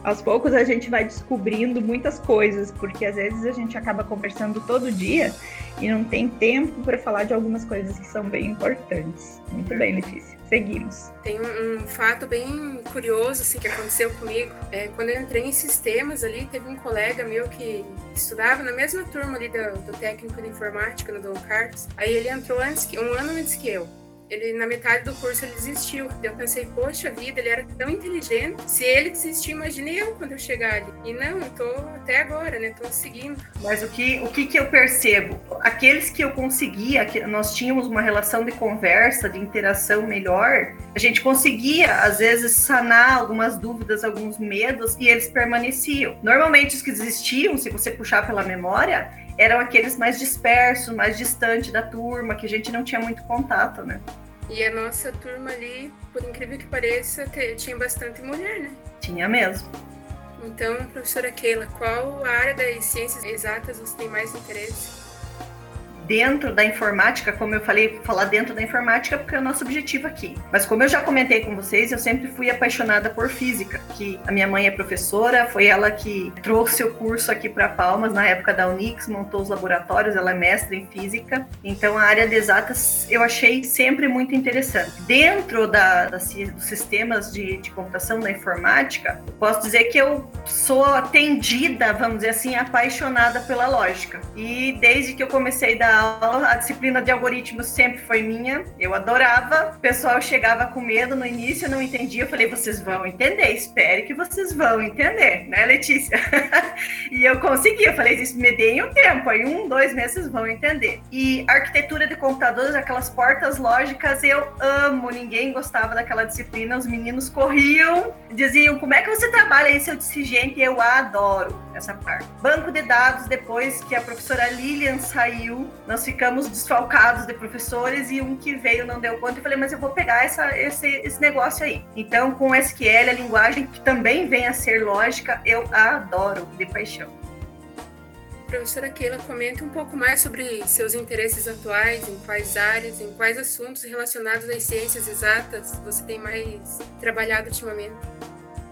aos 0.02 0.22
poucos 0.22 0.54
a 0.54 0.64
gente 0.64 0.88
vai 0.88 1.04
descobrindo 1.04 1.80
muitas 1.80 2.18
coisas, 2.18 2.70
porque 2.70 3.04
às 3.04 3.16
vezes 3.16 3.44
a 3.46 3.52
gente 3.52 3.76
acaba 3.76 4.02
conversando 4.02 4.60
todo 4.62 4.90
dia 4.90 5.32
e 5.80 5.88
não 5.88 6.04
tem 6.04 6.28
tempo 6.28 6.82
para 6.82 6.98
falar 6.98 7.24
de 7.24 7.34
algumas 7.34 7.64
coisas 7.64 7.98
que 7.98 8.06
são 8.06 8.24
bem 8.24 8.46
importantes. 8.46 9.40
Muito 9.52 9.74
bem, 9.76 9.96
Letícia. 9.96 10.39
Seguimos. 10.50 11.12
Tem 11.22 11.40
um, 11.40 11.76
um 11.76 11.86
fato 11.86 12.26
bem 12.26 12.82
curioso 12.92 13.42
assim, 13.42 13.60
que 13.60 13.68
aconteceu 13.68 14.10
comigo. 14.14 14.52
É, 14.72 14.88
quando 14.88 15.10
eu 15.10 15.20
entrei 15.20 15.44
em 15.44 15.52
sistemas 15.52 16.24
ali, 16.24 16.46
teve 16.50 16.68
um 16.68 16.74
colega 16.74 17.22
meu 17.22 17.48
que 17.48 17.84
estudava 18.14 18.60
na 18.62 18.72
mesma 18.72 19.04
turma 19.04 19.36
ali 19.36 19.48
do, 19.48 19.78
do 19.82 19.92
técnico 19.96 20.42
de 20.42 20.48
informática 20.48 21.12
no 21.12 21.22
Dom 21.22 21.40
Carlos. 21.42 21.86
Aí 21.96 22.12
ele 22.12 22.28
entrou 22.28 22.60
antes 22.60 22.84
que, 22.84 22.98
um 22.98 23.12
ano 23.12 23.30
antes 23.30 23.54
que 23.54 23.70
eu 23.70 23.88
ele 24.30 24.52
na 24.52 24.66
metade 24.66 25.04
do 25.04 25.14
curso 25.16 25.44
ele 25.44 25.52
desistiu. 25.52 26.08
Eu 26.22 26.32
pensei, 26.34 26.66
poxa 26.74 27.10
vida, 27.10 27.40
ele 27.40 27.48
era 27.48 27.64
tão 27.76 27.90
inteligente. 27.90 28.62
Se 28.66 28.84
ele 28.84 29.10
desistiu, 29.10 29.56
imagine 29.56 29.98
eu 29.98 30.14
quando 30.14 30.32
eu 30.32 30.38
chegar 30.38 30.74
ali. 30.74 30.92
E 31.04 31.12
não, 31.12 31.38
eu 31.38 31.50
tô 31.50 31.68
até 31.96 32.20
agora, 32.20 32.58
né? 32.58 32.72
Tô 32.80 32.88
seguindo. 32.90 33.42
Mas 33.60 33.82
o 33.82 33.88
que, 33.88 34.20
o 34.20 34.28
que 34.28 34.46
que 34.46 34.58
eu 34.58 34.66
percebo? 34.66 35.38
Aqueles 35.62 36.10
que 36.10 36.22
eu 36.22 36.30
conseguia, 36.30 37.04
que 37.04 37.20
nós 37.26 37.54
tínhamos 37.54 37.88
uma 37.88 38.00
relação 38.00 38.44
de 38.44 38.52
conversa, 38.52 39.28
de 39.28 39.38
interação 39.38 40.02
melhor, 40.06 40.74
a 40.94 40.98
gente 40.98 41.20
conseguia, 41.20 42.02
às 42.02 42.18
vezes, 42.18 42.52
sanar 42.52 43.18
algumas 43.18 43.58
dúvidas, 43.58 44.04
alguns 44.04 44.38
medos, 44.38 44.96
e 45.00 45.08
eles 45.08 45.28
permaneciam. 45.28 46.16
Normalmente, 46.22 46.76
os 46.76 46.82
que 46.82 46.92
desistiam, 46.92 47.58
se 47.58 47.68
você 47.68 47.90
puxar 47.90 48.26
pela 48.26 48.44
memória, 48.44 49.10
eram 49.40 49.58
aqueles 49.58 49.96
mais 49.96 50.18
dispersos, 50.18 50.94
mais 50.94 51.16
distantes 51.16 51.72
da 51.72 51.80
turma, 51.80 52.34
que 52.34 52.44
a 52.44 52.48
gente 52.48 52.70
não 52.70 52.84
tinha 52.84 53.00
muito 53.00 53.22
contato, 53.22 53.82
né? 53.82 53.98
E 54.50 54.62
a 54.62 54.70
nossa 54.70 55.10
turma 55.12 55.50
ali, 55.50 55.90
por 56.12 56.22
incrível 56.22 56.58
que 56.58 56.66
pareça, 56.66 57.26
tinha 57.56 57.74
bastante 57.74 58.20
mulher, 58.20 58.60
né? 58.60 58.70
Tinha 59.00 59.26
mesmo. 59.26 59.70
Então, 60.44 60.76
professora 60.92 61.32
Keila, 61.32 61.66
qual 61.78 62.22
área 62.22 62.54
das 62.54 62.84
ciências 62.84 63.24
exatas 63.24 63.78
você 63.78 63.96
tem 63.96 64.08
mais 64.10 64.34
interesse? 64.34 64.99
Dentro 66.10 66.52
da 66.52 66.64
informática, 66.64 67.32
como 67.32 67.54
eu 67.54 67.60
falei, 67.60 68.00
falar 68.02 68.24
dentro 68.24 68.52
da 68.52 68.60
informática 68.60 69.16
porque 69.16 69.36
é 69.36 69.38
o 69.38 69.40
nosso 69.40 69.62
objetivo 69.62 70.08
aqui. 70.08 70.36
Mas 70.50 70.66
como 70.66 70.82
eu 70.82 70.88
já 70.88 71.00
comentei 71.00 71.44
com 71.44 71.54
vocês, 71.54 71.92
eu 71.92 72.00
sempre 72.00 72.26
fui 72.26 72.50
apaixonada 72.50 73.08
por 73.08 73.28
física, 73.28 73.80
que 73.96 74.18
a 74.26 74.32
minha 74.32 74.48
mãe 74.48 74.66
é 74.66 74.72
professora, 74.72 75.46
foi 75.46 75.66
ela 75.66 75.88
que 75.88 76.32
trouxe 76.42 76.82
o 76.82 76.92
curso 76.94 77.30
aqui 77.30 77.48
para 77.48 77.68
Palmas 77.68 78.12
na 78.12 78.26
época 78.26 78.52
da 78.52 78.66
Unix, 78.66 79.06
montou 79.06 79.40
os 79.40 79.48
laboratórios, 79.48 80.16
ela 80.16 80.32
é 80.32 80.34
mestre 80.34 80.78
em 80.78 80.86
física. 80.86 81.46
Então 81.62 81.96
a 81.96 82.02
área 82.02 82.26
de 82.26 82.34
exatas 82.34 83.06
eu 83.08 83.22
achei 83.22 83.62
sempre 83.62 84.08
muito 84.08 84.34
interessante. 84.34 85.00
Dentro 85.02 85.68
da, 85.68 86.06
da 86.06 86.18
dos 86.18 86.64
sistemas 86.64 87.32
de, 87.32 87.58
de 87.58 87.70
computação 87.70 88.18
da 88.18 88.32
informática, 88.32 89.22
posso 89.38 89.62
dizer 89.62 89.84
que 89.84 89.98
eu 89.98 90.28
sou 90.44 90.84
atendida, 90.84 91.92
vamos 91.92 92.16
dizer 92.16 92.30
assim, 92.30 92.56
apaixonada 92.56 93.38
pela 93.42 93.68
lógica. 93.68 94.20
E 94.34 94.76
desde 94.80 95.14
que 95.14 95.22
eu 95.22 95.28
comecei 95.28 95.78
a 96.00 96.56
disciplina 96.56 97.02
de 97.02 97.10
algoritmos 97.10 97.66
sempre 97.66 97.98
foi 97.98 98.22
minha. 98.22 98.64
Eu 98.78 98.94
adorava. 98.94 99.74
O 99.76 99.80
pessoal 99.80 100.20
chegava 100.20 100.66
com 100.66 100.80
medo 100.80 101.14
no 101.14 101.26
início, 101.26 101.66
eu 101.66 101.70
não 101.70 101.82
entendia. 101.82 102.24
Eu 102.24 102.28
falei, 102.28 102.48
vocês 102.48 102.80
vão 102.80 103.06
entender, 103.06 103.50
espere 103.50 104.02
que 104.02 104.14
vocês 104.14 104.52
vão 104.52 104.80
entender, 104.80 105.48
né, 105.48 105.66
Letícia? 105.66 106.18
e 107.10 107.24
eu 107.24 107.38
consegui. 107.40 107.84
Eu 107.84 107.94
falei, 107.94 108.14
isso 108.14 108.36
me 108.38 108.56
deem 108.56 108.82
um 108.82 108.92
tempo, 108.92 109.28
aí 109.28 109.44
um, 109.44 109.68
dois 109.68 109.94
meses 109.94 110.28
vão 110.28 110.46
entender. 110.46 111.00
E 111.12 111.44
arquitetura 111.48 112.06
de 112.06 112.16
computadores, 112.16 112.74
aquelas 112.74 113.10
portas 113.10 113.58
lógicas, 113.58 114.22
eu 114.22 114.48
amo. 114.60 115.10
Ninguém 115.10 115.52
gostava 115.52 115.94
daquela 115.94 116.24
disciplina. 116.24 116.76
Os 116.76 116.86
meninos 116.86 117.28
corriam, 117.28 118.14
diziam, 118.32 118.78
como 118.78 118.94
é 118.94 119.02
que 119.02 119.10
você 119.10 119.30
trabalha 119.30 119.70
isso? 119.70 119.90
Eu 119.90 119.96
disse, 119.96 120.24
gente, 120.24 120.60
eu 120.60 120.80
adoro 120.80 121.58
essa 121.74 121.94
parte. 121.94 122.26
Banco 122.40 122.70
de 122.70 122.82
dados, 122.82 123.26
depois 123.26 123.82
que 123.84 123.94
a 123.94 124.00
professora 124.00 124.48
Lilian 124.50 124.98
saiu, 124.98 125.68
nós 125.90 126.04
ficamos 126.04 126.46
desfalcados 126.46 127.26
de 127.26 127.34
professores 127.34 128.12
e 128.12 128.20
um 128.20 128.36
que 128.36 128.54
veio 128.54 128.86
não 128.86 129.00
deu 129.00 129.18
conta. 129.18 129.40
Eu 129.40 129.42
falei, 129.42 129.58
mas 129.58 129.72
eu 129.72 129.78
vou 129.80 129.90
pegar 129.90 130.24
essa, 130.24 130.56
esse, 130.56 130.86
esse 130.86 131.20
negócio 131.20 131.64
aí. 131.64 131.84
Então, 131.96 132.30
com 132.30 132.54
SQL, 132.54 133.10
a 133.10 133.12
linguagem 133.12 133.66
que 133.66 133.80
também 133.80 134.28
vem 134.28 134.46
a 134.46 134.52
ser 134.52 134.84
lógica, 134.84 135.42
eu 135.44 135.68
adoro 135.72 136.46
de 136.56 136.64
paixão. 136.64 137.10
Professora 138.46 138.88
Keila, 138.88 139.18
comente 139.18 139.64
um 139.64 139.68
pouco 139.68 139.96
mais 139.96 140.20
sobre 140.20 140.62
seus 140.64 140.94
interesses 140.94 141.48
atuais, 141.48 142.08
em 142.08 142.16
quais 142.20 142.56
áreas, 142.56 143.00
em 143.00 143.12
quais 143.14 143.36
assuntos 143.36 143.82
relacionados 143.82 144.48
às 144.48 144.62
ciências 144.62 145.08
exatas 145.08 145.72
você 145.84 146.04
tem 146.04 146.20
mais 146.20 146.78
trabalhado 147.00 147.48
ultimamente. 147.48 147.96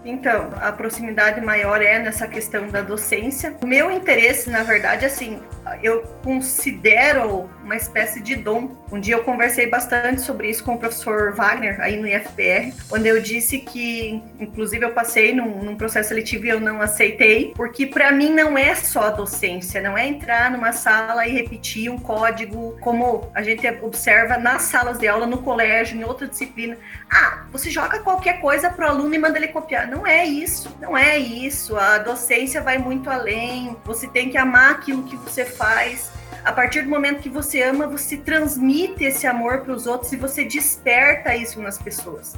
Então, 0.05 0.53
a 0.61 0.71
proximidade 0.71 1.41
maior 1.41 1.81
é 1.81 1.99
nessa 1.99 2.25
questão 2.27 2.69
da 2.69 2.81
docência. 2.81 3.57
O 3.61 3.67
meu 3.67 3.91
interesse, 3.91 4.49
na 4.49 4.63
verdade, 4.63 5.05
assim, 5.05 5.41
eu 5.81 6.01
considero 6.23 7.49
uma 7.63 7.75
espécie 7.75 8.19
de 8.21 8.35
dom. 8.35 8.75
Um 8.91 8.99
dia 8.99 9.15
eu 9.15 9.23
conversei 9.23 9.67
bastante 9.67 10.21
sobre 10.21 10.49
isso 10.49 10.63
com 10.63 10.73
o 10.73 10.77
professor 10.79 11.33
Wagner, 11.33 11.79
aí 11.79 11.97
no 11.97 12.07
IFPR, 12.07 12.73
onde 12.91 13.07
eu 13.07 13.21
disse 13.21 13.59
que, 13.59 14.23
inclusive, 14.39 14.83
eu 14.83 14.91
passei 14.91 15.33
num, 15.33 15.63
num 15.63 15.75
processo 15.75 16.09
seletivo 16.09 16.45
e 16.45 16.49
eu 16.49 16.59
não 16.59 16.81
aceitei, 16.81 17.53
porque 17.55 17.85
para 17.85 18.11
mim 18.11 18.31
não 18.31 18.57
é 18.57 18.73
só 18.73 19.03
a 19.03 19.09
docência, 19.11 19.81
não 19.81 19.97
é 19.97 20.07
entrar 20.07 20.49
numa 20.49 20.71
sala 20.71 21.27
e 21.27 21.31
repetir 21.31 21.91
um 21.91 21.99
código, 21.99 22.75
como 22.81 23.29
a 23.35 23.43
gente 23.43 23.67
observa 23.81 24.37
nas 24.37 24.63
salas 24.63 24.97
de 24.97 25.07
aula, 25.07 25.27
no 25.27 25.43
colégio, 25.43 25.95
em 25.95 26.03
outra 26.03 26.27
disciplina. 26.27 26.77
Ah, 27.09 27.43
você 27.51 27.69
joga 27.69 27.99
qualquer 27.99 28.41
coisa 28.41 28.69
pro 28.69 28.87
aluno 28.87 29.13
e 29.13 29.19
manda 29.19 29.37
ele 29.37 29.49
copiar. 29.49 29.87
Não 29.87 30.05
é 30.05 30.25
isso, 30.25 30.75
não 30.81 30.97
é 30.97 31.17
isso. 31.17 31.77
A 31.77 31.99
docência 31.99 32.61
vai 32.61 32.77
muito 32.77 33.09
além. 33.09 33.75
Você 33.85 34.07
tem 34.07 34.29
que 34.29 34.37
amar 34.37 34.71
aquilo 34.71 35.03
que 35.03 35.15
você 35.15 35.45
faz. 35.59 36.09
A 36.45 36.53
partir 36.53 36.83
do 36.83 36.89
momento 36.89 37.19
que 37.19 37.29
você 37.29 37.61
ama, 37.61 37.85
você 37.85 38.15
transmite 38.15 39.03
esse 39.03 39.27
amor 39.27 39.59
para 39.61 39.73
os 39.73 39.85
outros 39.85 40.13
e 40.13 40.15
você 40.15 40.45
desperta 40.45 41.35
isso 41.35 41.61
nas 41.61 41.77
pessoas. 41.77 42.33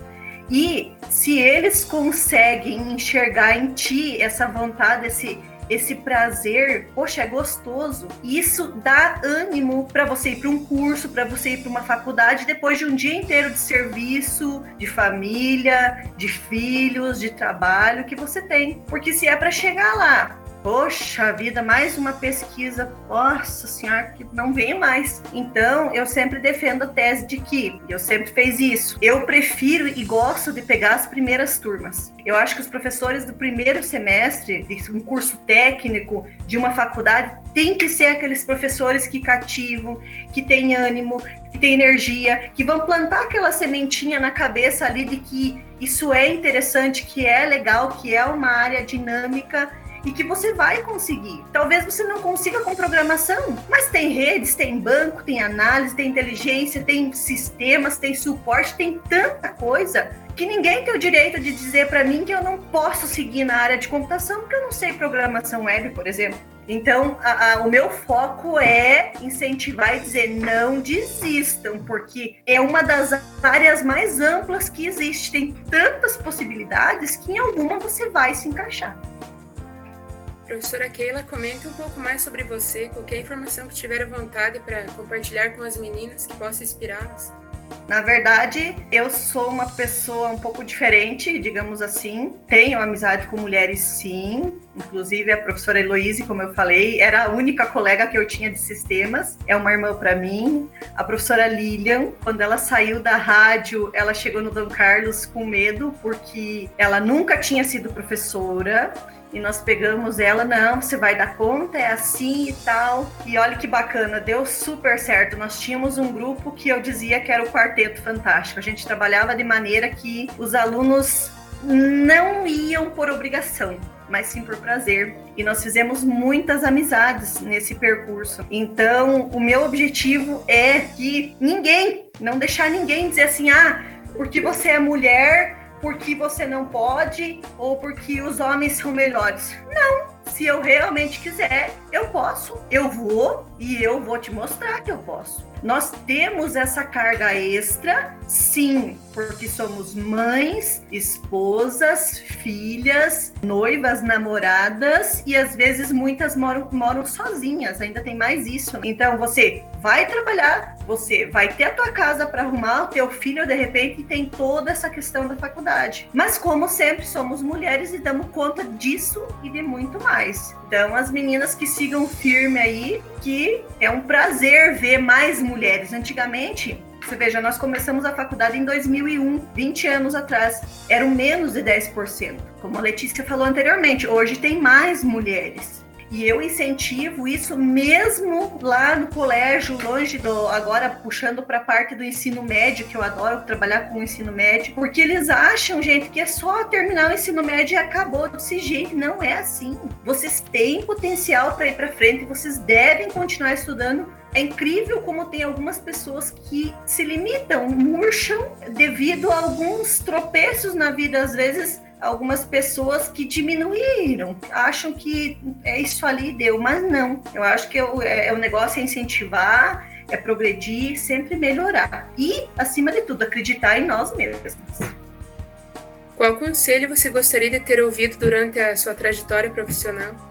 E 0.50 0.92
se 1.10 1.40
eles 1.40 1.86
conseguem 1.86 2.92
enxergar 2.92 3.58
em 3.58 3.74
ti 3.74 4.22
essa 4.22 4.48
vontade, 4.48 5.08
esse 5.08 5.40
esse 5.70 5.96
prazer, 5.96 6.90
poxa, 6.94 7.22
é 7.22 7.28
gostoso. 7.28 8.06
Isso 8.22 8.74
dá 8.84 9.22
ânimo 9.24 9.88
para 9.88 10.04
você 10.04 10.32
ir 10.32 10.36
para 10.36 10.50
um 10.50 10.66
curso, 10.66 11.08
para 11.08 11.24
você 11.24 11.52
ir 11.52 11.58
para 11.60 11.70
uma 11.70 11.82
faculdade 11.84 12.46
depois 12.46 12.78
de 12.78 12.84
um 12.84 12.94
dia 12.94 13.16
inteiro 13.16 13.52
de 13.52 13.58
serviço, 13.58 14.62
de 14.78 14.86
família, 14.86 16.12
de 16.18 16.28
filhos, 16.28 17.22
de 17.22 17.30
trabalho 17.30 18.04
que 18.04 18.18
você 18.18 18.42
tem. 18.42 18.84
Porque 18.86 19.14
se 19.14 19.30
é 19.30 19.36
para 19.38 19.50
chegar 19.50 19.96
lá 19.96 20.41
Poxa 20.64 21.32
vida, 21.32 21.64
mais 21.64 21.98
uma 21.98 22.14
pesquisa, 22.14 22.94
nossa 23.10 23.66
senhora, 23.66 24.14
que 24.16 24.24
não 24.32 24.54
vem 24.54 24.78
mais. 24.78 25.20
Então, 25.34 25.92
eu 25.92 26.06
sempre 26.06 26.38
defendo 26.38 26.84
a 26.84 26.88
tese 26.88 27.26
de 27.26 27.38
que, 27.38 27.82
eu 27.90 27.98
sempre 27.98 28.32
fiz 28.32 28.60
isso, 28.60 28.98
eu 29.02 29.26
prefiro 29.26 29.88
e 29.88 30.06
gosto 30.06 30.54
de 30.54 30.62
pegar 30.62 30.94
as 30.94 31.08
primeiras 31.08 31.58
turmas. 31.58 32.14
Eu 32.24 32.36
acho 32.36 32.54
que 32.54 32.62
os 32.62 32.68
professores 32.68 33.26
do 33.26 33.34
primeiro 33.34 33.82
semestre, 33.82 34.62
de 34.62 34.92
um 34.92 35.00
curso 35.00 35.36
técnico, 35.48 36.28
de 36.46 36.60
uma 36.60 36.70
faculdade, 36.76 37.36
tem 37.56 37.76
que 37.76 37.90
ser 37.90 38.06
aqueles 38.06 38.44
professores 38.44 39.08
que 39.08 39.20
cativam, 39.20 40.00
que 40.32 40.44
têm 40.44 40.76
ânimo, 40.76 41.24
que 41.52 41.58
têm 41.58 41.74
energia, 41.74 42.52
que 42.54 42.64
vão 42.64 42.82
plantar 42.82 43.24
aquela 43.24 43.52
sementinha 43.52 44.20
na 44.20 44.30
cabeça 44.30 44.86
ali 44.86 45.06
de 45.06 45.18
que 45.18 45.60
isso 45.80 46.14
é 46.14 46.32
interessante, 46.32 47.04
que 47.04 47.26
é 47.26 47.48
legal, 47.48 47.98
que 47.98 48.16
é 48.16 48.24
uma 48.24 48.50
área 48.50 48.86
dinâmica 48.86 49.82
e 50.06 50.12
que 50.12 50.24
você 50.24 50.54
vai 50.54 50.82
conseguir. 50.82 51.44
Talvez 51.52 51.86
você 51.86 52.04
não 52.04 52.22
consiga 52.22 52.62
com 52.62 52.76
programação, 52.76 53.58
mas 53.70 53.90
tem 53.90 54.10
redes, 54.10 54.56
tem 54.56 54.80
banco, 54.80 55.24
tem 55.24 55.42
análise, 55.42 55.96
tem 55.96 56.10
inteligência, 56.10 56.84
tem 56.84 57.14
sistemas, 57.14 57.98
tem 57.98 58.14
suporte, 58.14 58.76
tem 58.76 59.00
tanta 59.10 59.50
coisa 59.50 60.12
que 60.36 60.46
ninguém 60.46 60.84
tem 60.84 60.96
o 60.96 61.00
direito 61.00 61.40
de 61.40 61.52
dizer 61.52 61.88
para 61.88 62.04
mim 62.04 62.24
que 62.24 62.32
eu 62.32 62.44
não 62.44 62.58
posso 62.58 63.06
seguir 63.06 63.44
na 63.44 63.58
área 63.58 63.78
de 63.78 63.88
computação 63.88 64.40
porque 64.42 64.56
eu 64.56 64.62
não 64.62 64.72
sei 64.72 64.94
programação 64.94 65.64
web, 65.64 65.90
por 65.92 66.08
exemplo. 66.08 66.40
Então, 66.68 67.18
a, 67.22 67.54
a, 67.54 67.62
o 67.62 67.70
meu 67.70 67.90
foco 67.90 68.58
é 68.60 69.14
incentivar 69.22 69.98
e 69.98 70.00
dizer 70.00 70.30
não 70.30 70.80
desistam, 70.80 71.80
porque 71.80 72.38
é 72.46 72.62
uma 72.62 72.82
das 72.82 73.12
áreas 73.44 73.84
mais 73.84 74.22
amplas 74.22 74.70
que 74.70 74.86
existe. 74.86 75.32
Tem 75.32 75.54
tantas 75.70 76.16
possibilidades 76.16 77.18
que 77.18 77.34
em 77.34 77.38
alguma 77.38 77.80
você 77.80 78.10
vai 78.10 78.34
se 78.36 78.48
encaixar. 78.48 78.98
Professora 80.52 80.90
Keila, 80.90 81.24
comente 81.24 81.66
um 81.66 81.72
pouco 81.72 81.98
mais 81.98 82.22
sobre 82.22 82.44
você, 82.44 82.90
qualquer 82.90 83.22
informação 83.22 83.70
que 83.70 83.74
tiver 83.74 84.06
vontade 84.06 84.60
para 84.60 84.84
compartilhar 84.98 85.52
com 85.52 85.64
as 85.64 85.78
meninas 85.78 86.28
que 86.28 86.36
possa 86.36 86.62
inspirá-las. 86.62 87.32
Na 87.88 88.02
verdade, 88.02 88.76
eu 88.92 89.10
sou 89.10 89.48
uma 89.48 89.66
pessoa 89.66 90.28
um 90.28 90.38
pouco 90.38 90.62
diferente, 90.62 91.40
digamos 91.40 91.82
assim. 91.82 92.34
Tenho 92.50 92.82
amizade 92.82 93.28
com 93.28 93.38
mulheres, 93.38 93.80
sim. 93.80 94.60
Inclusive, 94.76 95.32
a 95.32 95.38
professora 95.38 95.80
Heloíse, 95.80 96.24
como 96.24 96.42
eu 96.42 96.54
falei, 96.54 97.00
era 97.00 97.24
a 97.24 97.30
única 97.30 97.66
colega 97.66 98.08
que 98.08 98.18
eu 98.18 98.28
tinha 98.28 98.52
de 98.52 98.60
sistemas. 98.60 99.38
É 99.48 99.56
uma 99.56 99.72
irmã 99.72 99.94
para 99.94 100.18
mim. 100.18 100.70
A 100.98 101.04
professora 101.06 101.48
Lilian, 101.48 102.12
quando 102.26 102.42
ela 102.42 102.58
saiu 102.58 103.02
da 103.02 103.16
rádio, 103.16 103.90
ela 103.94 104.14
chegou 104.14 104.42
no 104.42 104.52
Dom 104.52 104.68
Carlos 104.68 105.26
com 105.26 105.46
medo, 105.46 105.96
porque 106.02 106.70
ela 106.78 107.00
nunca 107.00 107.38
tinha 107.38 107.64
sido 107.64 107.94
professora 107.94 108.94
e 109.34 109.40
nós 109.40 109.62
pegamos 109.62 110.20
ela, 110.20 110.44
não, 110.44 110.82
você 110.82 110.98
vai 110.98 111.18
dar 111.18 111.38
conta, 111.38 111.78
é 111.78 111.88
assim 111.88 112.50
e 112.50 112.54
tal. 112.54 113.10
E 113.26 113.38
olha 113.38 113.58
que 113.58 113.68
bacana, 113.68 114.20
deu 114.20 114.46
super 114.46 115.00
certo. 115.00 115.38
Nós 115.38 115.60
tínhamos 115.60 115.98
um 115.98 116.12
grupo 116.12 116.52
que 116.52 116.70
eu 116.70 116.82
dizia 116.82 117.20
que 117.20 117.32
era 117.32 117.44
o 117.44 117.50
quarteto 117.50 118.02
fantástico. 118.02 118.60
A 118.60 118.64
gente 118.64 118.86
trabalhava 118.86 119.36
de 119.36 119.44
maneira 119.44 119.90
que 119.90 120.30
os 120.38 120.54
alunos 120.54 121.32
não 121.64 122.46
iam 122.46 122.90
por 122.90 123.10
obrigação, 123.10 123.80
mas 124.10 124.28
sim 124.28 124.42
por 124.42 124.58
prazer. 124.58 125.16
E 125.38 125.44
nós 125.44 125.64
fizemos 125.64 126.04
muitas 126.04 126.64
amizades 126.64 127.40
nesse 127.40 127.76
percurso. 127.76 128.46
Então, 128.52 129.30
o 129.32 129.40
meu 129.40 129.64
objetivo 129.64 130.44
é 130.48 130.80
que 130.80 131.36
ninguém, 131.40 132.10
não 132.20 132.38
deixar 132.38 132.70
ninguém 132.70 133.10
dizer 133.10 133.24
assim, 133.24 133.50
ah, 133.50 133.82
porque 134.16 134.42
você 134.42 134.70
é 134.70 134.80
mulher, 134.80 135.61
porque 135.82 136.16
você 136.16 136.46
não 136.46 136.66
pode 136.66 137.42
ou 137.58 137.76
porque 137.78 138.22
os 138.22 138.40
homens 138.40 138.74
são 138.74 138.92
melhores. 138.92 139.58
Não. 139.74 140.12
Se 140.32 140.46
eu 140.46 140.62
realmente 140.62 141.20
quiser, 141.20 141.74
eu 141.92 142.08
posso, 142.10 142.58
eu 142.70 142.90
vou 142.90 143.46
e 143.60 143.84
eu 143.84 144.00
vou 144.02 144.18
te 144.18 144.32
mostrar 144.32 144.82
que 144.82 144.92
eu 144.92 144.98
posso. 145.00 145.51
Nós 145.64 145.92
temos 146.08 146.56
essa 146.56 146.84
carga 146.84 147.36
extra, 147.36 148.16
sim, 148.28 148.98
porque 149.14 149.48
somos 149.48 149.94
mães, 149.94 150.82
esposas, 150.92 152.18
filhas, 152.18 153.32
noivas, 153.44 154.02
namoradas 154.02 155.22
e 155.26 155.36
às 155.36 155.56
vezes 155.56 155.92
muitas 155.92 156.36
moram, 156.36 156.68
moram 156.72 157.06
sozinhas, 157.06 157.80
ainda 157.80 158.02
tem 158.02 158.18
mais 158.18 158.48
isso. 158.48 158.80
Então 158.84 159.18
você 159.18 159.64
vai 159.82 160.08
trabalhar, 160.08 160.78
você 160.88 161.28
vai 161.28 161.54
ter 161.54 161.66
a 161.66 161.74
tua 161.74 161.92
casa 161.92 162.26
para 162.26 162.42
arrumar, 162.42 162.84
o 162.84 162.88
teu 162.88 163.12
filho 163.12 163.46
de 163.46 163.54
repente 163.54 164.04
tem 164.04 164.26
toda 164.26 164.72
essa 164.72 164.90
questão 164.90 165.28
da 165.28 165.36
faculdade. 165.36 166.10
Mas 166.12 166.40
como 166.40 166.68
sempre 166.68 167.06
somos 167.06 167.42
mulheres 167.44 167.94
e 167.94 168.00
damos 168.00 168.28
conta 168.32 168.64
disso 168.64 169.28
e 169.44 169.50
de 169.50 169.62
muito 169.62 170.02
mais 170.02 170.56
Então, 170.72 170.96
as 170.96 171.12
meninas 171.12 171.54
que 171.54 171.68
sigam 171.68 172.08
firme 172.08 172.58
aí, 172.58 173.04
que 173.20 173.62
é 173.82 173.90
um 173.90 174.04
prazer 174.04 174.78
ver 174.78 175.00
mais 175.00 175.42
mulheres. 175.42 175.92
Antigamente, 175.92 176.82
você 177.02 177.18
veja, 177.18 177.42
nós 177.42 177.58
começamos 177.58 178.06
a 178.06 178.16
faculdade 178.16 178.58
em 178.58 178.64
2001, 178.64 179.48
20 179.54 179.88
anos 179.88 180.16
atrás. 180.16 180.62
Eram 180.88 181.10
menos 181.10 181.52
de 181.52 181.62
10%. 181.62 182.38
Como 182.62 182.78
a 182.78 182.80
Letícia 182.80 183.22
falou 183.26 183.46
anteriormente, 183.46 184.08
hoje 184.08 184.38
tem 184.38 184.62
mais 184.62 185.04
mulheres. 185.04 185.84
E 186.12 186.28
eu 186.28 186.42
incentivo 186.42 187.26
isso 187.26 187.58
mesmo 187.58 188.60
lá 188.62 188.98
no 188.98 189.08
colégio, 189.08 189.82
longe 189.82 190.18
do. 190.18 190.48
Agora 190.50 190.90
puxando 190.90 191.42
para 191.42 191.60
a 191.60 191.62
parte 191.62 191.96
do 191.96 192.04
ensino 192.04 192.44
médio, 192.44 192.86
que 192.86 192.96
eu 192.96 193.02
adoro 193.02 193.46
trabalhar 193.46 193.90
com 193.90 194.00
o 194.00 194.04
ensino 194.04 194.30
médio, 194.30 194.76
porque 194.76 195.00
eles 195.00 195.30
acham, 195.30 195.82
gente, 195.82 196.10
que 196.10 196.20
é 196.20 196.26
só 196.26 196.66
terminar 196.66 197.10
o 197.10 197.14
ensino 197.14 197.42
médio 197.42 197.76
e 197.76 197.78
acabou 197.78 198.28
desse 198.28 198.60
jeito. 198.60 198.94
Não 198.94 199.24
é 199.24 199.34
assim. 199.34 199.80
Vocês 200.04 200.42
têm 200.52 200.86
potencial 200.86 201.56
para 201.56 201.68
ir 201.68 201.76
para 201.76 201.88
frente, 201.94 202.26
vocês 202.26 202.58
devem 202.58 203.10
continuar 203.10 203.54
estudando 203.54 204.22
é 204.34 204.40
incrível 204.40 205.02
como 205.02 205.26
tem 205.26 205.44
algumas 205.44 205.78
pessoas 205.78 206.32
que 206.32 206.74
se 206.86 207.04
limitam, 207.04 207.68
murcham 207.68 208.56
devido 208.74 209.30
a 209.30 209.40
alguns 209.40 210.00
tropeços 210.00 210.74
na 210.74 210.92
vida, 210.92 211.22
às 211.22 211.34
vezes 211.34 211.82
algumas 212.02 212.44
pessoas 212.44 213.08
que 213.08 213.24
diminuíram, 213.24 214.36
acham 214.50 214.92
que 214.92 215.38
é 215.64 215.80
isso 215.80 216.06
ali 216.06 216.34
deu, 216.34 216.60
mas 216.60 216.82
não. 216.84 217.22
Eu 217.34 217.44
acho 217.44 217.70
que 217.70 217.80
o, 217.82 218.02
é, 218.02 218.28
é, 218.28 218.34
o 218.34 218.38
negócio 218.38 218.80
é 218.80 218.84
incentivar, 218.84 219.88
é 220.10 220.18
progredir, 220.18 221.00
sempre 221.00 221.36
melhorar. 221.36 222.12
E, 222.18 222.48
acima 222.58 222.92
de 222.92 223.02
tudo, 223.02 223.24
acreditar 223.24 223.80
em 223.80 223.86
nós 223.86 224.16
mesmos. 224.16 224.58
Qual 226.18 226.36
conselho 226.38 226.90
você 226.90 227.10
gostaria 227.10 227.50
de 227.50 227.60
ter 227.60 227.82
ouvido 227.82 228.18
durante 228.18 228.60
a 228.60 228.76
sua 228.76 228.94
trajetória 228.94 229.50
profissional? 229.50 230.31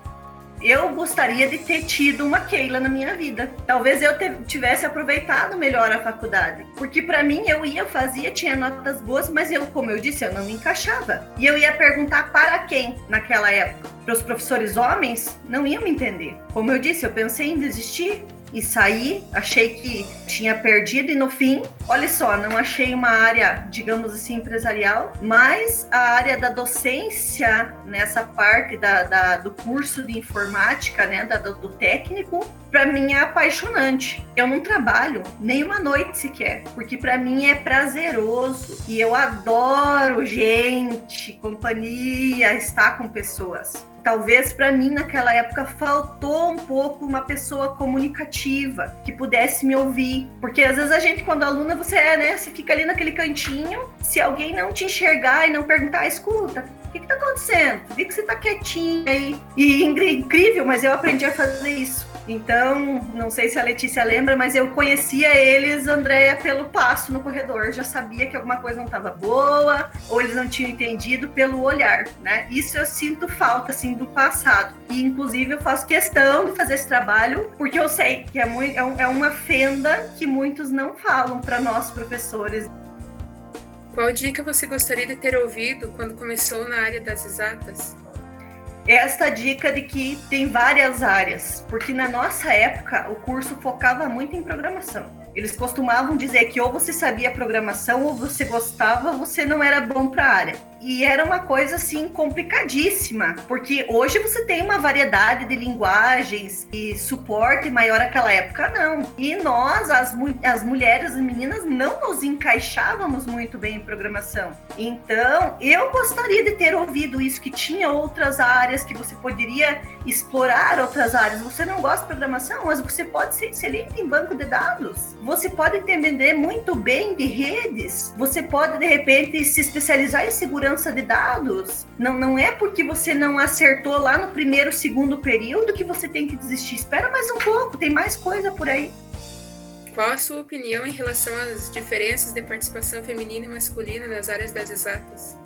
Eu 0.62 0.90
gostaria 0.90 1.49
de 1.49 1.59
ter 1.59 1.85
tido 1.85 2.25
uma 2.25 2.40
Keila 2.40 2.81
na 2.81 2.88
minha 2.88 3.14
vida. 3.14 3.50
Talvez 3.67 4.02
eu 4.02 4.12
tivesse 4.47 4.85
aproveitado 4.85 5.57
melhor 5.57 5.90
a 5.90 6.00
faculdade. 6.02 6.67
Porque 6.76 7.02
para 7.02 7.23
mim 7.23 7.45
eu 7.47 7.64
ia, 7.64 7.87
fazia, 7.87 8.31
tinha 8.31 8.55
notas 8.55 9.00
boas, 9.00 9.29
mas 9.29 9.50
eu, 9.50 9.67
como 9.69 9.90
eu 9.90 9.99
disse, 9.99 10.25
eu 10.25 10.33
não 10.33 10.45
me 10.45 10.52
encaixava. 10.52 11.26
E 11.38 11.47
eu 11.47 11.57
ia 11.57 11.73
perguntar 11.73 12.31
para 12.31 12.61
quem 12.61 12.97
naquela 13.09 13.50
época? 13.50 13.88
Para 14.05 14.14
os 14.14 14.23
professores 14.23 14.76
homens? 14.76 15.38
Não 15.49 15.67
iam 15.67 15.83
me 15.83 15.90
entender. 15.90 16.37
Como 16.52 16.71
eu 16.71 16.79
disse, 16.79 17.07
eu 17.07 17.11
pensei 17.11 17.50
em 17.50 17.59
desistir 17.59 18.25
e 18.52 18.62
saí, 18.62 19.25
achei 19.33 19.75
que 19.75 20.07
tinha 20.26 20.54
perdido 20.54 21.11
e 21.11 21.14
no 21.14 21.30
fim, 21.30 21.62
olha 21.88 22.09
só, 22.09 22.37
não 22.37 22.57
achei 22.57 22.95
uma 22.95 23.09
área, 23.09 23.66
digamos 23.71 24.12
assim, 24.12 24.37
empresarial, 24.37 25.12
mas 25.21 25.87
a 25.90 25.99
área 25.99 26.38
da 26.38 26.50
docência 26.50 27.75
nessa 27.85 28.23
parte 28.23 28.76
da, 28.76 29.04
da 29.04 29.37
do 29.37 29.50
curso 29.50 30.02
de 30.02 30.19
informática, 30.19 31.07
né, 31.07 31.25
da, 31.25 31.37
do, 31.37 31.54
do 31.54 31.69
técnico, 31.69 32.49
para 32.71 32.87
mim 32.87 33.12
é 33.12 33.21
apaixonante. 33.21 34.25
Eu 34.37 34.47
não 34.47 34.61
trabalho 34.61 35.23
nem 35.40 35.64
uma 35.64 35.80
noite 35.80 36.19
sequer, 36.19 36.62
porque 36.75 36.97
para 36.97 37.19
mim 37.19 37.47
é 37.47 37.54
prazeroso 37.57 38.85
e 38.88 39.00
eu 39.00 39.14
adoro 39.14 40.25
gente, 40.25 41.33
companhia, 41.35 42.54
estar 42.54 42.97
com 42.97 43.09
pessoas 43.09 43.90
talvez 44.02 44.52
para 44.52 44.73
mim 44.73 44.90
naquela 44.90 45.35
época 45.35 45.64
faltou 45.64 46.50
um 46.52 46.57
pouco 46.57 47.04
uma 47.04 47.23
pessoa 47.23 47.75
comunicativa 47.76 48.95
que 49.04 49.12
pudesse 49.12 49.64
me 49.64 49.76
ouvir, 49.76 50.28
porque 50.40 50.62
às 50.62 50.76
vezes 50.76 50.92
a 50.92 50.99
gente 50.99 51.23
quando 51.25 51.42
aluna 51.42 51.75
você 51.75 51.97
é, 51.97 52.16
né, 52.16 52.37
você 52.37 52.50
fica 52.50 52.73
ali 52.73 52.85
naquele 52.85 53.12
cantinho, 53.12 53.88
se 54.02 54.21
alguém 54.21 54.54
não 54.54 54.73
te 54.73 54.85
enxergar 54.85 55.49
e 55.49 55.52
não 55.52 55.62
perguntar, 55.62 56.07
escuta, 56.07 56.64
o 56.90 56.92
que, 56.92 56.99
está 56.99 57.14
acontecendo? 57.14 57.83
Vi 57.95 58.04
que 58.04 58.12
você 58.12 58.21
está 58.23 58.35
quietinha 58.35 59.12
aí. 59.12 59.40
E 59.57 59.85
incrível, 59.85 60.64
mas 60.64 60.83
eu 60.83 60.92
aprendi 60.92 61.25
a 61.25 61.30
fazer 61.30 61.71
isso. 61.71 62.10
Então, 62.29 63.00
não 63.15 63.31
sei 63.31 63.49
se 63.49 63.59
a 63.59 63.62
Letícia 63.62 64.05
lembra, 64.05 64.37
mas 64.37 64.55
eu 64.55 64.71
conhecia 64.71 65.37
eles, 65.37 65.87
Andréia, 65.89 66.37
pelo 66.37 66.67
passo 66.67 67.12
no 67.12 67.21
corredor. 67.21 67.73
Já 67.73 67.83
sabia 67.83 68.27
que 68.27 68.37
alguma 68.37 68.59
coisa 68.59 68.79
não 68.79 68.85
estava 68.85 69.11
boa, 69.11 69.91
ou 70.09 70.21
eles 70.21 70.37
não 70.37 70.49
tinham 70.49 70.71
entendido 70.71 71.29
pelo 71.29 71.62
olhar, 71.62 72.05
né? 72.23 72.47
Isso 72.50 72.79
eu 72.79 72.87
sinto 72.87 73.27
falta, 73.27 73.73
assim, 73.73 73.95
do 73.95 74.07
passado. 74.07 74.75
E, 74.89 75.03
inclusive, 75.03 75.54
eu 75.54 75.61
faço 75.61 75.87
questão 75.87 76.47
de 76.47 76.56
fazer 76.56 76.75
esse 76.75 76.87
trabalho, 76.87 77.50
porque 77.56 77.78
eu 77.78 77.89
sei 77.89 78.25
que 78.30 78.39
é, 78.39 78.47
muito, 78.47 78.78
é, 78.78 79.02
é 79.02 79.06
uma 79.09 79.30
fenda 79.30 80.11
que 80.19 80.26
muitos 80.26 80.71
não 80.71 80.95
falam 80.95 81.41
para 81.41 81.61
nós, 81.61 81.91
professores. 81.91 82.69
Qual 83.95 84.13
dica 84.13 84.43
você 84.43 84.67
gostaria 84.67 85.06
de 85.06 85.17
ter 85.17 85.37
ouvido 85.37 85.93
quando 85.97 86.15
começou 86.15 86.69
na 86.69 86.76
área 86.76 87.00
das 87.00 87.25
exatas? 87.25 87.97
Esta 88.91 89.31
dica 89.31 89.73
de 89.73 89.83
que 89.83 90.19
tem 90.29 90.49
várias 90.49 91.00
áreas, 91.00 91.65
porque 91.69 91.93
na 91.93 92.09
nossa 92.09 92.53
época 92.53 93.09
o 93.09 93.15
curso 93.15 93.55
focava 93.57 94.09
muito 94.09 94.35
em 94.35 94.43
programação. 94.43 95.07
Eles 95.33 95.55
costumavam 95.55 96.17
dizer 96.17 96.47
que 96.47 96.61
ou 96.61 96.73
você 96.73 96.93
sabia 96.93 97.31
programação 97.31 98.05
ou 98.05 98.15
você 98.15 98.45
gostava, 98.45 99.13
você 99.13 99.45
não 99.45 99.63
era 99.63 99.81
bom 99.81 100.09
para 100.09 100.25
a 100.25 100.35
área. 100.35 100.70
E 100.80 101.04
era 101.04 101.25
uma 101.25 101.40
coisa 101.40 101.76
assim 101.76 102.08
complicadíssima, 102.08 103.36
porque 103.47 103.84
hoje 103.88 104.19
você 104.19 104.45
tem 104.47 104.62
uma 104.62 104.78
variedade 104.78 105.45
de 105.45 105.54
linguagens 105.54 106.66
e 106.73 106.97
suporte 106.97 107.69
maior 107.69 107.99
naquela 107.99 108.32
época 108.32 108.71
não. 108.71 109.06
E 109.19 109.36
nós, 109.36 109.90
as, 109.90 110.16
as 110.43 110.62
mulheres 110.62 111.14
e 111.14 111.21
meninas, 111.21 111.66
não 111.66 112.00
nos 112.00 112.23
encaixávamos 112.23 113.26
muito 113.26 113.58
bem 113.58 113.76
em 113.76 113.80
programação. 113.80 114.52
Então, 114.78 115.56
eu 115.60 115.90
gostaria 115.90 116.45
de 116.45 116.52
ter 116.52 116.75
ouvido 116.75 117.21
isso 117.21 117.40
que 117.40 117.50
tinha 117.50 117.90
outras 117.90 118.40
áreas 118.40 118.82
que 118.82 118.95
você 118.95 119.14
poderia 119.16 119.82
explorar 120.06 120.80
outras 120.80 121.14
áreas. 121.14 121.43
Você 121.43 121.66
não 121.66 121.82
gosta 121.82 122.00
de 122.00 122.06
programação, 122.06 122.64
mas 122.64 122.80
você 122.80 123.04
pode 123.04 123.34
ser 123.34 123.50
excelente 123.50 124.00
em 124.00 124.06
banco 124.06 124.34
de 124.34 124.45
dados. 124.45 125.14
Você 125.23 125.50
pode 125.50 125.76
entender 125.76 126.32
muito 126.32 126.75
bem 126.75 127.14
de 127.14 127.26
redes. 127.26 128.14
Você 128.16 128.43
pode 128.43 128.78
de 128.78 128.86
repente 128.86 129.45
se 129.45 129.60
especializar 129.60 130.25
em 130.25 130.30
segurança 130.30 130.70
segurança 130.71 130.93
de 130.93 131.02
dados. 131.02 131.87
Não, 131.99 132.19
não 132.19 132.39
é 132.39 132.52
porque 132.52 132.85
você 132.85 133.15
não 133.15 133.39
acertou 133.39 133.99
lá 133.99 134.19
no 134.19 134.28
primeiro, 134.28 134.73
segundo 134.73 135.19
período 135.19 135.73
que 135.73 135.85
você 135.85 136.09
tem 136.09 136.26
que 136.26 136.37
desistir. 136.37 136.76
Espera 136.76 137.11
mais 137.11 137.30
um 137.30 137.39
pouco, 137.39 137.76
tem 137.76 137.91
mais 137.91 138.17
coisa 138.17 138.52
por 138.52 138.69
aí. 138.69 138.91
Qual 139.95 140.11
a 140.11 140.19
sua 140.19 140.41
opinião 140.41 140.87
em 140.87 140.93
relação 140.93 141.33
às 141.35 141.71
diferenças 141.71 142.33
de 142.33 142.43
participação 142.43 143.02
feminina 143.02 143.47
e 143.47 143.49
masculina 143.49 144.06
nas 144.06 144.28
áreas 144.28 144.52
das 144.52 144.71
exatas? 144.71 145.37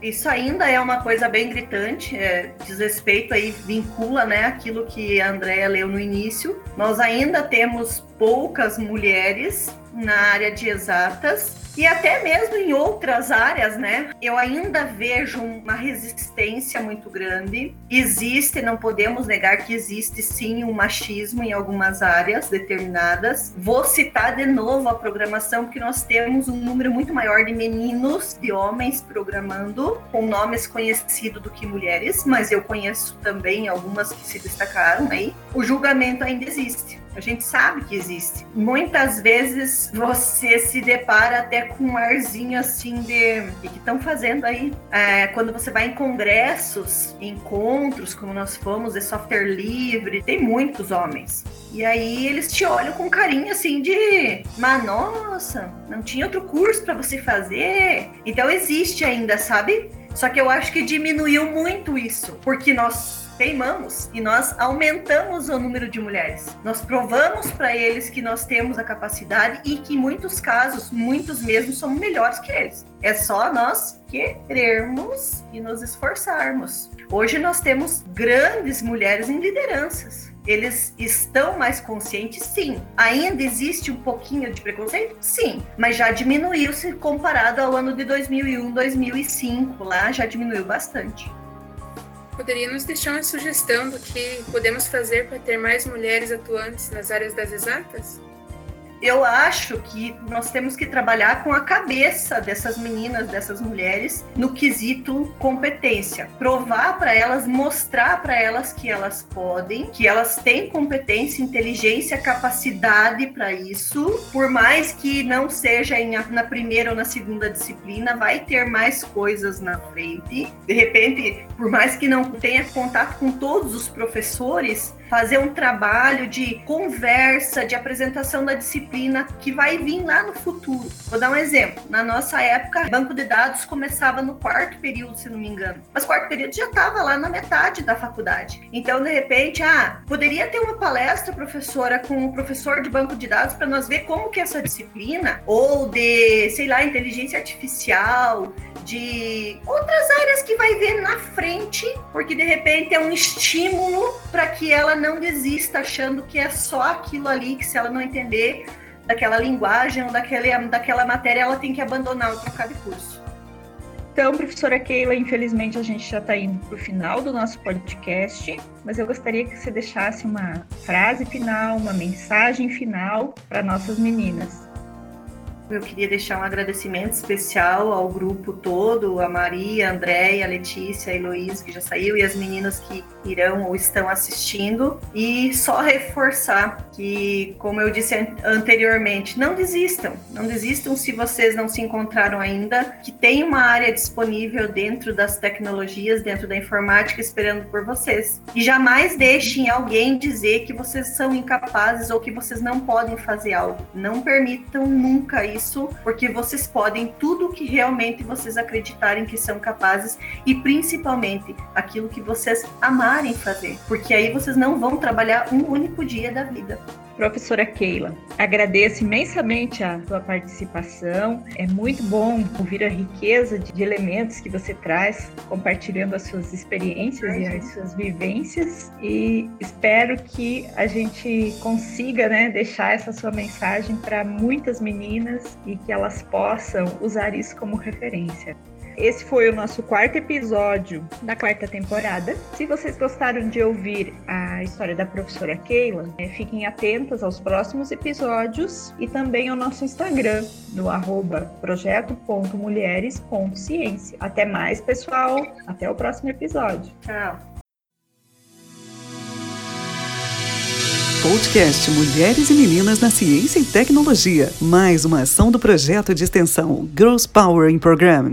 Isso 0.00 0.28
ainda 0.28 0.70
é 0.70 0.78
uma 0.78 1.02
coisa 1.02 1.26
bem 1.26 1.48
gritante, 1.48 2.16
é, 2.16 2.54
diz 2.64 2.78
respeito 2.78 3.32
aí, 3.32 3.50
vincula 3.50 4.26
né, 4.26 4.44
aquilo 4.44 4.86
que 4.86 5.20
a 5.20 5.30
Andrea 5.30 5.66
leu 5.68 5.88
no 5.88 5.98
início. 5.98 6.62
Nós 6.76 7.00
ainda 7.00 7.42
temos 7.42 8.04
poucas 8.18 8.78
mulheres 8.78 9.74
na 9.92 10.14
área 10.14 10.50
de 10.50 10.68
exatas, 10.68 11.66
e 11.76 11.86
até 11.86 12.22
mesmo 12.22 12.56
em 12.56 12.72
outras 12.72 13.30
áreas, 13.30 13.76
né? 13.76 14.08
Eu 14.22 14.38
ainda 14.38 14.84
vejo 14.84 15.42
uma 15.42 15.74
resistência 15.74 16.80
muito 16.80 17.10
grande. 17.10 17.76
Existe, 17.90 18.62
não 18.62 18.78
podemos 18.78 19.26
negar 19.26 19.58
que 19.58 19.74
existe 19.74 20.22
sim 20.22 20.64
um 20.64 20.72
machismo 20.72 21.42
em 21.42 21.52
algumas 21.52 22.00
áreas 22.00 22.48
determinadas. 22.48 23.52
Vou 23.58 23.84
citar 23.84 24.36
de 24.36 24.46
novo 24.46 24.88
a 24.88 24.94
programação, 24.94 25.64
porque 25.64 25.78
nós 25.78 26.02
temos 26.02 26.48
um 26.48 26.56
número 26.56 26.90
muito 26.90 27.12
maior 27.12 27.44
de 27.44 27.52
meninos, 27.52 28.38
de 28.40 28.50
homens 28.52 29.02
programando, 29.02 30.00
com 30.10 30.26
nomes 30.26 30.66
conhecidos 30.66 31.42
do 31.42 31.50
que 31.50 31.66
mulheres, 31.66 32.24
mas 32.24 32.50
eu 32.50 32.62
conheço 32.62 33.18
também 33.22 33.68
algumas 33.68 34.12
que 34.12 34.26
se 34.26 34.38
destacaram 34.38 35.10
aí. 35.10 35.34
O 35.56 35.64
julgamento 35.64 36.22
ainda 36.22 36.44
existe. 36.44 37.00
A 37.16 37.20
gente 37.20 37.42
sabe 37.42 37.82
que 37.86 37.94
existe. 37.94 38.46
Muitas 38.54 39.22
vezes 39.22 39.90
você 39.94 40.58
se 40.58 40.82
depara 40.82 41.38
até 41.38 41.62
com 41.62 41.84
um 41.84 41.96
arzinho 41.96 42.60
assim 42.60 43.00
de 43.00 43.40
o 43.40 43.60
que 43.62 43.78
estão 43.78 43.98
fazendo 43.98 44.44
aí. 44.44 44.70
É, 44.90 45.28
quando 45.28 45.54
você 45.54 45.70
vai 45.70 45.86
em 45.86 45.94
congressos, 45.94 47.16
encontros, 47.22 48.14
como 48.14 48.34
nós 48.34 48.54
fomos, 48.54 48.92
de 48.92 49.00
software 49.00 49.46
livre, 49.46 50.22
tem 50.22 50.42
muitos 50.42 50.90
homens. 50.90 51.42
E 51.72 51.82
aí 51.82 52.26
eles 52.26 52.52
te 52.52 52.66
olham 52.66 52.92
com 52.92 53.08
carinho 53.08 53.50
assim 53.50 53.80
de, 53.80 54.42
mas 54.58 54.84
nossa, 54.84 55.72
não 55.88 56.02
tinha 56.02 56.26
outro 56.26 56.42
curso 56.42 56.84
para 56.84 56.92
você 56.92 57.16
fazer. 57.16 58.10
Então 58.26 58.50
existe 58.50 59.06
ainda, 59.06 59.38
sabe? 59.38 59.90
Só 60.14 60.28
que 60.28 60.38
eu 60.38 60.50
acho 60.50 60.70
que 60.70 60.82
diminuiu 60.82 61.50
muito 61.50 61.96
isso, 61.96 62.38
porque 62.42 62.74
nós 62.74 63.25
teimamos 63.36 64.10
e 64.12 64.20
nós 64.20 64.54
aumentamos 64.58 65.48
o 65.48 65.58
número 65.58 65.88
de 65.88 66.00
mulheres. 66.00 66.56
Nós 66.64 66.80
provamos 66.80 67.50
para 67.50 67.76
eles 67.76 68.10
que 68.10 68.22
nós 68.22 68.44
temos 68.44 68.78
a 68.78 68.84
capacidade 68.84 69.60
e 69.64 69.78
que 69.78 69.94
em 69.94 69.98
muitos 69.98 70.40
casos, 70.40 70.90
muitos 70.90 71.42
mesmo, 71.42 71.72
somos 71.72 71.98
melhores 72.00 72.38
que 72.40 72.50
eles. 72.50 72.84
É 73.02 73.14
só 73.14 73.52
nós 73.52 74.00
querermos 74.08 75.44
e 75.52 75.60
nos 75.60 75.82
esforçarmos. 75.82 76.90
Hoje 77.10 77.38
nós 77.38 77.60
temos 77.60 78.02
grandes 78.14 78.82
mulheres 78.82 79.28
em 79.28 79.38
lideranças. 79.38 80.32
Eles 80.46 80.94
estão 80.96 81.58
mais 81.58 81.80
conscientes, 81.80 82.42
sim. 82.44 82.80
Ainda 82.96 83.42
existe 83.42 83.90
um 83.90 83.96
pouquinho 83.96 84.52
de 84.52 84.60
preconceito? 84.60 85.16
Sim. 85.20 85.60
Mas 85.76 85.96
já 85.96 86.12
diminuiu 86.12 86.72
se 86.72 86.92
comparado 86.92 87.60
ao 87.60 87.76
ano 87.76 87.94
de 87.94 88.04
2001, 88.04 88.70
2005. 88.70 89.82
Lá 89.82 90.12
já 90.12 90.24
diminuiu 90.24 90.64
bastante. 90.64 91.28
Poderia 92.36 92.70
nos 92.70 92.84
deixar 92.84 93.12
uma 93.12 93.22
sugestão 93.22 93.88
do 93.88 93.98
que 93.98 94.44
podemos 94.52 94.86
fazer 94.86 95.26
para 95.26 95.38
ter 95.38 95.56
mais 95.56 95.86
mulheres 95.86 96.30
atuantes 96.30 96.90
nas 96.90 97.10
áreas 97.10 97.34
das 97.34 97.50
exatas? 97.50 98.20
Eu 99.02 99.24
acho 99.24 99.78
que 99.78 100.14
nós 100.28 100.50
temos 100.50 100.76
que 100.76 100.86
trabalhar 100.86 101.44
com 101.44 101.52
a 101.52 101.60
cabeça 101.60 102.40
dessas 102.40 102.78
meninas, 102.78 103.28
dessas 103.28 103.60
mulheres, 103.60 104.24
no 104.34 104.52
quesito 104.52 105.34
competência. 105.38 106.28
Provar 106.38 106.98
para 106.98 107.14
elas, 107.14 107.46
mostrar 107.46 108.22
para 108.22 108.34
elas 108.40 108.72
que 108.72 108.90
elas 108.90 109.22
podem, 109.34 109.86
que 109.86 110.06
elas 110.06 110.36
têm 110.36 110.68
competência, 110.68 111.42
inteligência, 111.42 112.18
capacidade 112.18 113.26
para 113.28 113.52
isso. 113.52 114.26
Por 114.32 114.48
mais 114.48 114.92
que 114.92 115.22
não 115.22 115.50
seja 115.50 115.98
em, 116.00 116.16
na 116.30 116.44
primeira 116.44 116.90
ou 116.90 116.96
na 116.96 117.04
segunda 117.04 117.50
disciplina, 117.50 118.16
vai 118.16 118.40
ter 118.40 118.64
mais 118.64 119.04
coisas 119.04 119.60
na 119.60 119.78
frente. 119.78 120.52
De 120.66 120.72
repente, 120.72 121.46
por 121.56 121.70
mais 121.70 121.96
que 121.96 122.08
não 122.08 122.30
tenha 122.30 122.64
contato 122.64 123.18
com 123.18 123.32
todos 123.32 123.74
os 123.74 123.88
professores, 123.88 124.94
fazer 125.08 125.38
um 125.38 125.52
trabalho 125.54 126.26
de 126.26 126.56
conversa, 126.64 127.64
de 127.64 127.74
apresentação 127.74 128.44
da 128.44 128.54
disciplina 128.54 129.26
que 129.40 129.52
vai 129.52 129.78
vir 129.78 130.02
lá 130.04 130.22
no 130.22 130.34
futuro. 130.34 130.88
Vou 131.06 131.18
dar 131.18 131.30
um 131.30 131.36
exemplo. 131.36 131.82
Na 131.88 132.02
nossa 132.02 132.40
época, 132.40 132.88
banco 132.88 133.14
de 133.14 133.24
dados 133.24 133.64
começava 133.64 134.22
no 134.22 134.34
quarto 134.34 134.78
período, 134.78 135.16
se 135.16 135.28
não 135.28 135.38
me 135.38 135.48
engano. 135.48 135.82
Mas 135.92 136.04
quarto 136.04 136.28
período 136.28 136.54
já 136.54 136.66
estava 136.66 137.02
lá 137.02 137.16
na 137.16 137.28
metade 137.28 137.82
da 137.82 137.94
faculdade. 137.94 138.68
Então, 138.72 139.02
de 139.02 139.12
repente, 139.12 139.62
ah, 139.62 140.02
poderia 140.06 140.48
ter 140.48 140.58
uma 140.58 140.76
palestra, 140.76 141.32
professora, 141.32 141.98
com 141.98 142.26
o 142.26 142.32
professor 142.32 142.82
de 142.82 142.90
banco 142.90 143.14
de 143.16 143.26
dados 143.26 143.54
para 143.54 143.66
nós 143.66 143.88
ver 143.88 144.00
como 144.00 144.30
que 144.30 144.40
essa 144.40 144.62
disciplina, 144.62 145.40
ou 145.46 145.88
de, 145.88 146.50
sei 146.50 146.66
lá, 146.66 146.82
inteligência 146.82 147.38
artificial, 147.38 148.52
de 148.84 149.60
outras 149.66 150.10
áreas 150.20 150.42
que 150.42 150.56
vai 150.56 150.74
ver 150.76 151.00
na 151.00 151.18
frente, 151.18 151.86
porque 152.12 152.34
de 152.34 152.44
repente 152.44 152.94
é 152.94 153.00
um 153.00 153.10
estímulo 153.10 154.14
para 154.30 154.46
que 154.48 154.72
ela 154.72 154.95
não 154.96 155.20
desista 155.20 155.80
achando 155.80 156.22
que 156.22 156.38
é 156.38 156.50
só 156.50 156.82
aquilo 156.82 157.28
ali, 157.28 157.56
que 157.56 157.64
se 157.64 157.78
ela 157.78 157.90
não 157.90 158.00
entender 158.00 158.66
daquela 159.06 159.38
linguagem 159.38 160.04
ou 160.04 160.10
daquela, 160.10 160.58
daquela 160.66 161.06
matéria, 161.06 161.42
ela 161.42 161.56
tem 161.56 161.72
que 161.72 161.80
abandonar 161.80 162.32
ou 162.32 162.40
trocar 162.40 162.68
de 162.68 162.74
curso. 162.74 163.22
Então, 164.12 164.34
professora 164.34 164.80
Keila, 164.80 165.14
infelizmente 165.14 165.76
a 165.76 165.82
gente 165.82 166.08
já 166.08 166.18
está 166.18 166.34
indo 166.34 166.58
para 166.66 166.74
o 166.74 166.78
final 166.78 167.20
do 167.20 167.30
nosso 167.30 167.58
podcast, 167.60 168.58
mas 168.82 168.98
eu 168.98 169.06
gostaria 169.06 169.44
que 169.44 169.54
você 169.54 169.70
deixasse 169.70 170.24
uma 170.24 170.66
frase 170.86 171.26
final, 171.26 171.76
uma 171.76 171.92
mensagem 171.92 172.70
final 172.70 173.34
para 173.46 173.62
nossas 173.62 173.98
meninas. 173.98 174.66
Eu 175.68 175.82
queria 175.82 176.08
deixar 176.08 176.38
um 176.38 176.44
agradecimento 176.44 177.12
especial 177.12 177.92
ao 177.92 178.08
grupo 178.08 178.54
todo, 178.54 179.20
a 179.20 179.28
Maria, 179.28 179.90
a 179.90 179.92
Andréia, 179.92 180.46
a 180.46 180.48
Letícia, 180.48 181.12
a 181.12 181.16
Heloísa, 181.16 181.62
que 181.62 181.72
já 181.72 181.82
saiu, 181.82 182.16
e 182.16 182.22
as 182.22 182.34
meninas 182.34 182.78
que 182.78 183.04
irão 183.30 183.64
ou 183.64 183.74
estão 183.74 184.08
assistindo. 184.08 185.00
E 185.14 185.54
só 185.54 185.80
reforçar 185.80 186.88
que, 186.92 187.54
como 187.58 187.80
eu 187.80 187.90
disse 187.90 188.14
anteriormente, 188.44 189.38
não 189.38 189.54
desistam. 189.54 190.14
Não 190.30 190.46
desistam 190.46 190.96
se 190.96 191.12
vocês 191.12 191.54
não 191.54 191.68
se 191.68 191.80
encontraram 191.80 192.40
ainda, 192.40 192.84
que 193.02 193.12
tem 193.12 193.42
uma 193.42 193.60
área 193.60 193.92
disponível 193.92 194.68
dentro 194.68 195.14
das 195.14 195.38
tecnologias, 195.38 196.22
dentro 196.22 196.46
da 196.46 196.56
informática, 196.56 197.20
esperando 197.20 197.66
por 197.70 197.84
vocês. 197.84 198.40
E 198.54 198.62
jamais 198.62 199.16
deixem 199.16 199.68
alguém 199.68 200.18
dizer 200.18 200.64
que 200.64 200.72
vocês 200.72 201.08
são 201.08 201.34
incapazes 201.34 202.10
ou 202.10 202.20
que 202.20 202.30
vocês 202.30 202.60
não 202.60 202.80
podem 202.80 203.16
fazer 203.16 203.52
algo. 203.52 203.84
Não 203.94 204.22
permitam 204.22 204.86
nunca 204.86 205.44
isso 205.44 205.88
porque 206.02 206.28
vocês 206.28 206.66
podem 206.66 207.12
tudo 207.18 207.50
que 207.50 207.64
realmente 207.64 208.22
vocês 208.22 208.56
acreditarem 208.56 209.24
que 209.24 209.36
são 209.36 209.58
capazes 209.58 210.18
e 210.44 210.54
principalmente 210.54 211.54
aquilo 211.74 212.08
que 212.08 212.20
vocês 212.20 212.64
amarem 212.80 213.15
fazer, 213.34 213.78
porque 213.88 214.14
aí 214.14 214.32
vocês 214.32 214.56
não 214.56 214.78
vão 214.78 214.96
trabalhar 214.96 215.52
um 215.52 215.64
único 215.70 216.04
dia 216.04 216.32
da 216.32 216.44
vida. 216.44 216.78
Professora 217.16 217.64
Keila, 217.64 218.14
agradeço 218.36 219.02
imensamente 219.02 219.82
a 219.82 219.98
sua 220.06 220.20
participação. 220.20 221.42
É 221.56 221.66
muito 221.66 222.02
bom 222.02 222.44
ouvir 222.58 222.84
a 222.84 222.90
riqueza 222.90 223.58
de 223.58 223.82
elementos 223.82 224.38
que 224.40 224.50
você 224.50 224.74
traz, 224.74 225.30
compartilhando 225.48 226.14
as 226.14 226.24
suas 226.24 226.52
experiências 226.52 227.34
e 227.34 227.46
as 227.46 227.64
suas 227.72 227.94
vivências. 227.94 228.92
E 229.02 229.48
espero 229.60 230.22
que 230.24 230.68
a 230.76 230.86
gente 230.86 231.56
consiga 231.62 232.28
né, 232.28 232.50
deixar 232.50 232.92
essa 232.92 233.12
sua 233.14 233.30
mensagem 233.30 233.96
para 233.96 234.22
muitas 234.22 234.78
meninas 234.78 235.56
e 235.64 235.74
que 235.74 235.90
elas 235.90 236.22
possam 236.22 236.84
usar 237.00 237.34
isso 237.34 237.56
como 237.56 237.76
referência. 237.76 238.54
Esse 238.96 239.24
foi 239.24 239.50
o 239.50 239.54
nosso 239.54 239.82
quarto 239.82 240.16
episódio 240.16 241.06
da 241.22 241.36
quarta 241.36 241.68
temporada. 241.68 242.34
Se 242.54 242.64
vocês 242.64 242.96
gostaram 242.96 243.50
de 243.50 243.62
ouvir 243.62 244.14
a 244.26 244.62
história 244.62 244.96
da 244.96 245.04
professora 245.04 245.54
Keila, 245.56 246.08
é, 246.18 246.30
fiquem 246.30 246.64
atentas 246.64 247.22
aos 247.22 247.38
próximos 247.38 247.90
episódios 247.90 248.94
e 248.98 249.06
também 249.06 249.50
ao 249.50 249.56
nosso 249.56 249.84
Instagram, 249.84 250.46
no 250.72 250.88
arroba 250.88 251.42
projeto.mulheres.ciência. 251.60 254.16
Até 254.18 254.46
mais, 254.46 254.80
pessoal. 254.80 255.46
Até 255.66 255.90
o 255.90 255.94
próximo 255.94 256.30
episódio. 256.30 256.90
Tchau. 257.02 257.38
Podcast 261.22 261.90
Mulheres 261.90 262.50
e 262.50 262.54
Meninas 262.54 263.00
na 263.00 263.10
Ciência 263.10 263.58
e 263.58 263.64
Tecnologia. 263.64 264.52
Mais 264.60 265.04
uma 265.04 265.22
ação 265.22 265.50
do 265.50 265.58
projeto 265.58 266.14
de 266.14 266.22
extensão 266.22 266.88
Girls 266.96 267.28
Power 267.28 267.68
in 267.68 267.80
Program. 267.80 268.32